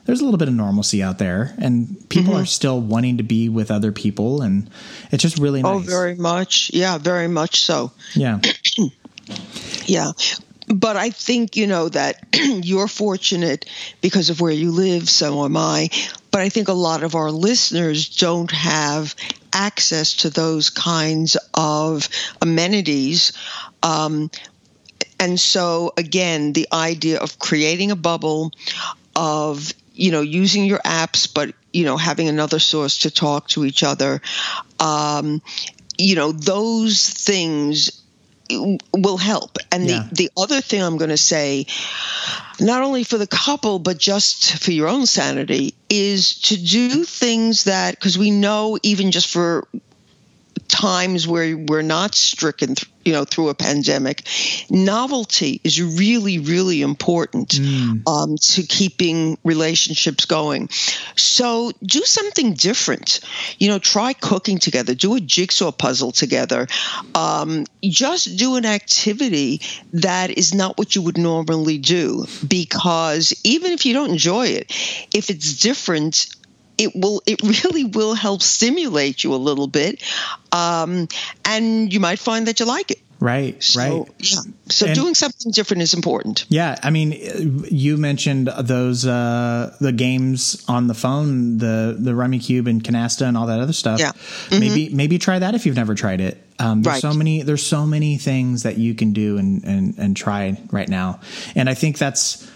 there's 0.04 0.20
a 0.20 0.24
little 0.24 0.38
bit 0.38 0.48
of 0.48 0.54
normalcy 0.54 1.02
out 1.02 1.18
there 1.18 1.54
and 1.58 2.08
people 2.08 2.32
mm-hmm. 2.32 2.42
are 2.42 2.46
still 2.46 2.80
wanting 2.80 3.16
to 3.18 3.22
be 3.22 3.48
with 3.48 3.70
other 3.70 3.92
people 3.92 4.42
and 4.42 4.70
it's 5.10 5.22
just 5.22 5.38
really 5.38 5.62
oh, 5.62 5.78
nice. 5.78 5.88
Oh, 5.88 5.90
very 5.90 6.14
much. 6.14 6.70
Yeah, 6.72 6.98
very 6.98 7.28
much 7.28 7.64
so. 7.64 7.92
Yeah. 8.14 8.40
yeah. 9.86 10.12
But 10.66 10.96
I 10.96 11.10
think, 11.10 11.56
you 11.56 11.66
know, 11.66 11.88
that 11.90 12.26
you're 12.34 12.88
fortunate 12.88 13.66
because 14.00 14.30
of 14.30 14.40
where 14.40 14.52
you 14.52 14.70
live, 14.72 15.08
so 15.08 15.44
am 15.44 15.56
I. 15.56 15.90
But 16.30 16.40
I 16.40 16.48
think 16.48 16.68
a 16.68 16.72
lot 16.72 17.02
of 17.02 17.14
our 17.14 17.30
listeners 17.30 18.16
don't 18.16 18.50
have 18.50 19.14
access 19.52 20.14
to 20.14 20.30
those 20.30 20.70
kinds 20.70 21.36
of 21.52 22.08
amenities. 22.40 23.32
Um, 23.82 24.30
and 25.20 25.38
so, 25.38 25.92
again, 25.96 26.52
the 26.52 26.68
idea 26.72 27.20
of 27.20 27.38
creating 27.38 27.90
a 27.90 27.96
bubble, 27.96 28.50
of 29.14 29.72
you 29.94 30.10
know 30.10 30.20
using 30.20 30.64
your 30.64 30.80
apps, 30.80 31.32
but 31.32 31.54
you 31.72 31.84
know 31.84 31.96
having 31.96 32.28
another 32.28 32.58
source 32.58 33.00
to 33.00 33.10
talk 33.10 33.48
to 33.48 33.64
each 33.64 33.82
other, 33.82 34.20
um, 34.80 35.40
you 35.96 36.16
know 36.16 36.32
those 36.32 37.08
things 37.08 38.02
will 38.50 39.16
help. 39.16 39.58
And 39.72 39.86
yeah. 39.86 40.06
the, 40.10 40.14
the 40.14 40.30
other 40.36 40.60
thing 40.60 40.82
I'm 40.82 40.96
going 40.96 41.10
to 41.10 41.16
say, 41.16 41.66
not 42.60 42.82
only 42.82 43.04
for 43.04 43.18
the 43.18 43.26
couple, 43.26 43.78
but 43.78 43.98
just 43.98 44.62
for 44.62 44.70
your 44.70 44.88
own 44.88 45.06
sanity, 45.06 45.74
is 45.88 46.40
to 46.40 46.56
do 46.56 47.04
things 47.04 47.64
that, 47.64 47.94
because 47.94 48.18
we 48.18 48.30
know 48.30 48.78
even 48.82 49.10
just 49.10 49.32
for 49.32 49.66
times 50.68 51.26
where 51.26 51.56
we're 51.56 51.82
not 51.82 52.14
stricken, 52.14 52.74
you 53.04 53.12
know, 53.12 53.24
through 53.24 53.48
a 53.48 53.54
pandemic, 53.54 54.26
novelty 54.70 55.60
is 55.64 55.80
really, 55.80 56.38
really 56.38 56.82
important 56.82 57.50
mm. 57.50 58.06
um, 58.08 58.36
to 58.36 58.62
keeping 58.62 59.38
relationships 59.44 60.24
going. 60.24 60.68
So 61.16 61.72
do 61.82 62.00
something 62.00 62.54
different. 62.54 63.20
You 63.58 63.68
know, 63.68 63.78
try 63.78 64.12
cooking 64.12 64.58
together, 64.58 64.94
do 64.94 65.14
a 65.14 65.20
jigsaw 65.20 65.72
puzzle 65.72 66.12
together. 66.12 66.66
Um, 67.14 67.64
just 67.82 68.36
do 68.36 68.56
an 68.56 68.66
activity 68.66 69.60
that 69.92 70.30
is 70.30 70.54
not 70.54 70.78
what 70.78 70.94
you 70.94 71.02
would 71.02 71.18
normally 71.18 71.78
do 71.78 72.26
because 72.46 73.34
even 73.44 73.72
if 73.72 73.86
you 73.86 73.94
don't 73.94 74.10
enjoy 74.10 74.46
it, 74.48 74.70
if 75.12 75.30
it's 75.30 75.60
different, 75.60 76.26
it 76.78 76.94
will 76.94 77.22
it 77.26 77.40
really 77.64 77.84
will 77.84 78.14
help 78.14 78.42
stimulate 78.42 79.24
you 79.24 79.34
a 79.34 79.36
little 79.36 79.66
bit 79.66 80.02
um, 80.52 81.08
and 81.44 81.92
you 81.92 82.00
might 82.00 82.18
find 82.18 82.46
that 82.48 82.60
you 82.60 82.66
like 82.66 82.90
it 82.90 83.00
Right, 83.24 83.62
so, 83.62 83.80
right. 83.80 84.08
Yeah. 84.18 84.40
So 84.68 84.86
and, 84.86 84.94
doing 84.94 85.14
something 85.14 85.50
different 85.50 85.82
is 85.82 85.94
important. 85.94 86.44
Yeah, 86.50 86.78
I 86.82 86.90
mean, 86.90 87.12
you 87.70 87.96
mentioned 87.96 88.48
those 88.48 89.06
uh, 89.06 89.74
the 89.80 89.92
games 89.92 90.62
on 90.68 90.88
the 90.88 90.94
phone, 90.94 91.56
the 91.56 91.96
the 91.98 92.10
Rummikub 92.10 92.68
and 92.68 92.84
Canasta 92.84 93.26
and 93.26 93.38
all 93.38 93.46
that 93.46 93.60
other 93.60 93.72
stuff. 93.72 93.98
Yeah. 93.98 94.12
Mm-hmm. 94.12 94.60
Maybe 94.60 94.88
maybe 94.90 95.18
try 95.18 95.38
that 95.38 95.54
if 95.54 95.64
you've 95.64 95.74
never 95.74 95.94
tried 95.94 96.20
it. 96.20 96.38
Um, 96.58 96.82
there's 96.82 97.02
right. 97.02 97.12
so 97.12 97.16
many 97.16 97.40
there's 97.40 97.64
so 97.64 97.86
many 97.86 98.18
things 98.18 98.64
that 98.64 98.76
you 98.76 98.94
can 98.94 99.14
do 99.14 99.38
and 99.38 99.64
and 99.64 99.94
and 99.96 100.14
try 100.14 100.60
right 100.70 100.88
now, 100.88 101.20
and 101.54 101.70
I 101.70 101.74
think 101.74 101.96
that's 101.96 102.46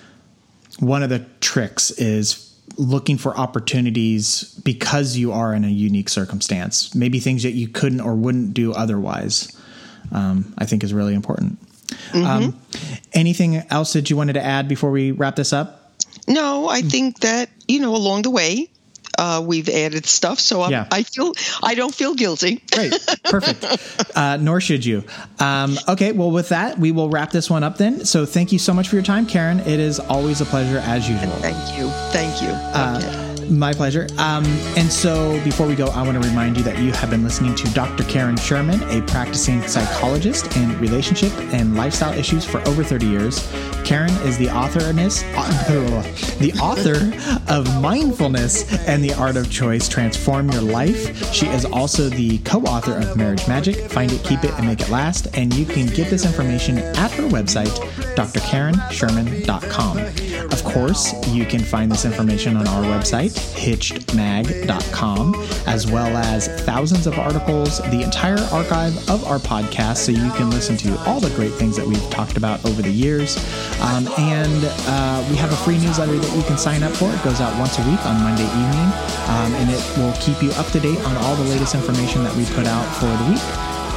one 0.80 1.02
of 1.02 1.08
the 1.08 1.24
tricks 1.40 1.90
is 1.92 2.47
looking 2.78 3.18
for 3.18 3.36
opportunities 3.36 4.54
because 4.64 5.16
you 5.16 5.32
are 5.32 5.52
in 5.52 5.64
a 5.64 5.68
unique 5.68 6.08
circumstance, 6.08 6.94
maybe 6.94 7.18
things 7.18 7.42
that 7.42 7.50
you 7.50 7.68
couldn't 7.68 8.00
or 8.00 8.14
wouldn't 8.14 8.54
do 8.54 8.72
otherwise, 8.72 9.54
um, 10.12 10.54
I 10.56 10.64
think 10.64 10.84
is 10.84 10.94
really 10.94 11.14
important. 11.14 11.58
Mm-hmm. 12.12 12.24
Um, 12.24 12.60
anything 13.12 13.56
else 13.70 13.92
that 13.94 14.08
you 14.10 14.16
wanted 14.16 14.34
to 14.34 14.44
add 14.44 14.68
before 14.68 14.90
we 14.90 15.10
wrap 15.10 15.36
this 15.36 15.52
up? 15.52 15.92
No, 16.28 16.68
I 16.68 16.82
think 16.82 17.20
that, 17.20 17.50
you 17.66 17.80
know, 17.80 17.94
along 17.96 18.22
the 18.22 18.30
way, 18.30 18.70
uh, 19.18 19.42
we've 19.44 19.68
added 19.68 20.06
stuff, 20.06 20.38
so 20.38 20.68
yeah. 20.68 20.86
I 20.90 21.02
feel 21.02 21.34
I 21.62 21.74
don't 21.74 21.94
feel 21.94 22.14
guilty. 22.14 22.62
Great, 22.72 22.94
perfect. 23.24 23.64
Uh, 24.14 24.36
nor 24.36 24.60
should 24.60 24.84
you. 24.84 25.04
Um, 25.38 25.78
okay, 25.86 26.10
well, 26.10 26.30
with 26.32 26.48
that, 26.48 26.78
we 26.78 26.90
will 26.90 27.08
wrap 27.08 27.30
this 27.30 27.48
one 27.48 27.62
up 27.62 27.76
then. 27.76 28.04
So, 28.04 28.26
thank 28.26 28.50
you 28.50 28.58
so 28.58 28.74
much 28.74 28.88
for 28.88 28.96
your 28.96 29.04
time, 29.04 29.26
Karen. 29.26 29.60
It 29.60 29.78
is 29.78 30.00
always 30.00 30.40
a 30.40 30.44
pleasure 30.44 30.78
as 30.78 31.08
usual. 31.08 31.30
Thank 31.36 31.78
you. 31.78 31.88
Thank 32.10 32.42
you. 32.42 32.48
Uh, 32.48 33.00
okay. 33.00 33.27
My 33.50 33.72
pleasure. 33.72 34.06
Um, 34.18 34.44
and 34.76 34.92
so, 34.92 35.42
before 35.42 35.66
we 35.66 35.74
go, 35.74 35.86
I 35.88 36.02
want 36.02 36.22
to 36.22 36.28
remind 36.28 36.56
you 36.56 36.62
that 36.64 36.78
you 36.78 36.92
have 36.92 37.08
been 37.10 37.24
listening 37.24 37.54
to 37.56 37.70
Dr. 37.70 38.04
Karen 38.04 38.36
Sherman, 38.36 38.82
a 38.84 39.00
practicing 39.06 39.62
psychologist 39.66 40.54
in 40.56 40.78
relationship 40.78 41.32
and 41.52 41.76
lifestyle 41.76 42.12
issues 42.12 42.44
for 42.44 42.60
over 42.68 42.84
30 42.84 43.06
years. 43.06 43.50
Karen 43.84 44.12
is 44.26 44.36
the 44.36 44.50
author, 44.50 44.80
the 46.38 46.52
author 46.60 47.10
of 47.50 47.66
Mindfulness 47.80 48.86
and 48.86 49.02
the 49.02 49.14
Art 49.14 49.36
of 49.36 49.50
Choice 49.50 49.88
Transform 49.88 50.50
Your 50.50 50.60
Life. 50.60 51.32
She 51.32 51.46
is 51.46 51.64
also 51.64 52.10
the 52.10 52.38
co 52.38 52.60
author 52.64 52.98
of 52.98 53.16
Marriage 53.16 53.48
Magic 53.48 53.76
Find 53.90 54.12
It, 54.12 54.22
Keep 54.24 54.44
It, 54.44 54.52
and 54.52 54.66
Make 54.66 54.80
It 54.80 54.90
Last. 54.90 55.28
And 55.34 55.54
you 55.54 55.64
can 55.64 55.86
get 55.86 56.10
this 56.10 56.26
information 56.26 56.78
at 56.78 57.10
her 57.12 57.28
website, 57.28 57.74
drkarensherman.com. 58.14 59.98
Of 60.52 60.64
course, 60.64 61.14
you 61.28 61.44
can 61.46 61.60
find 61.60 61.90
this 61.90 62.04
information 62.04 62.56
on 62.56 62.66
our 62.68 62.82
website, 62.82 63.37
hitchedmag.com, 63.38 65.34
as 65.66 65.86
well 65.90 66.16
as 66.16 66.48
thousands 66.62 67.06
of 67.06 67.18
articles, 67.18 67.78
the 67.90 68.02
entire 68.02 68.38
archive 68.52 68.96
of 69.08 69.24
our 69.26 69.38
podcast, 69.38 69.98
so 69.98 70.12
you 70.12 70.30
can 70.32 70.50
listen 70.50 70.76
to 70.78 70.98
all 71.06 71.20
the 71.20 71.30
great 71.30 71.52
things 71.52 71.76
that 71.76 71.86
we've 71.86 72.10
talked 72.10 72.36
about 72.36 72.64
over 72.64 72.82
the 72.82 72.90
years. 72.90 73.36
Um, 73.80 74.08
and 74.18 74.64
uh, 74.86 75.26
we 75.30 75.36
have 75.36 75.52
a 75.52 75.56
free 75.56 75.78
newsletter 75.78 76.18
that 76.18 76.36
you 76.36 76.42
can 76.44 76.58
sign 76.58 76.82
up 76.82 76.92
for. 76.92 77.10
It 77.12 77.22
goes 77.22 77.40
out 77.40 77.56
once 77.58 77.78
a 77.78 77.82
week 77.88 78.04
on 78.06 78.22
Monday 78.22 78.46
evening, 78.46 78.90
um, 79.28 79.54
and 79.60 79.70
it 79.70 79.82
will 79.96 80.12
keep 80.20 80.42
you 80.42 80.50
up 80.52 80.66
to 80.72 80.80
date 80.80 81.00
on 81.04 81.16
all 81.18 81.36
the 81.36 81.44
latest 81.44 81.74
information 81.74 82.24
that 82.24 82.34
we 82.36 82.44
put 82.56 82.66
out 82.66 82.86
for 82.96 83.06
the 83.06 83.30
week. 83.32 83.42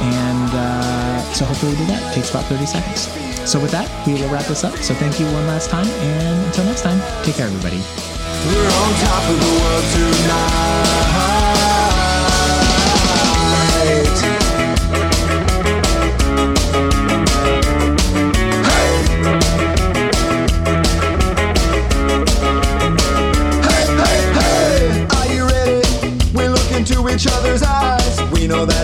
And 0.02 0.50
uh, 0.52 1.22
so 1.32 1.44
hopefully 1.44 1.72
we 1.72 1.78
do 1.78 1.86
that. 1.86 2.02
It 2.10 2.14
takes 2.14 2.30
about 2.30 2.44
30 2.46 2.66
seconds. 2.66 3.08
So 3.48 3.60
with 3.60 3.70
that, 3.72 3.88
we 4.06 4.14
will 4.14 4.28
wrap 4.28 4.46
this 4.46 4.64
up. 4.64 4.76
So 4.78 4.94
thank 4.94 5.18
you 5.18 5.26
one 5.26 5.46
last 5.46 5.70
time, 5.70 5.86
and 5.86 6.46
until 6.46 6.64
next 6.64 6.82
time, 6.82 7.00
take 7.24 7.36
care, 7.36 7.46
everybody. 7.46 8.11
We're 8.44 8.66
on 8.66 8.94
top 9.06 9.24
of 9.30 9.38
the 9.38 9.52
world 9.60 9.84
tonight. 9.94 11.06
Hey. 13.76 14.02
Hey, 23.62 23.84
hey, 24.02 25.06
Are 25.16 25.26
you 25.32 25.42
ready? 25.46 25.82
We're 26.34 26.50
each 27.10 27.26
other's 27.28 27.62
eyes. 27.62 28.20
We 28.32 28.48
know 28.48 28.66
that 28.66 28.81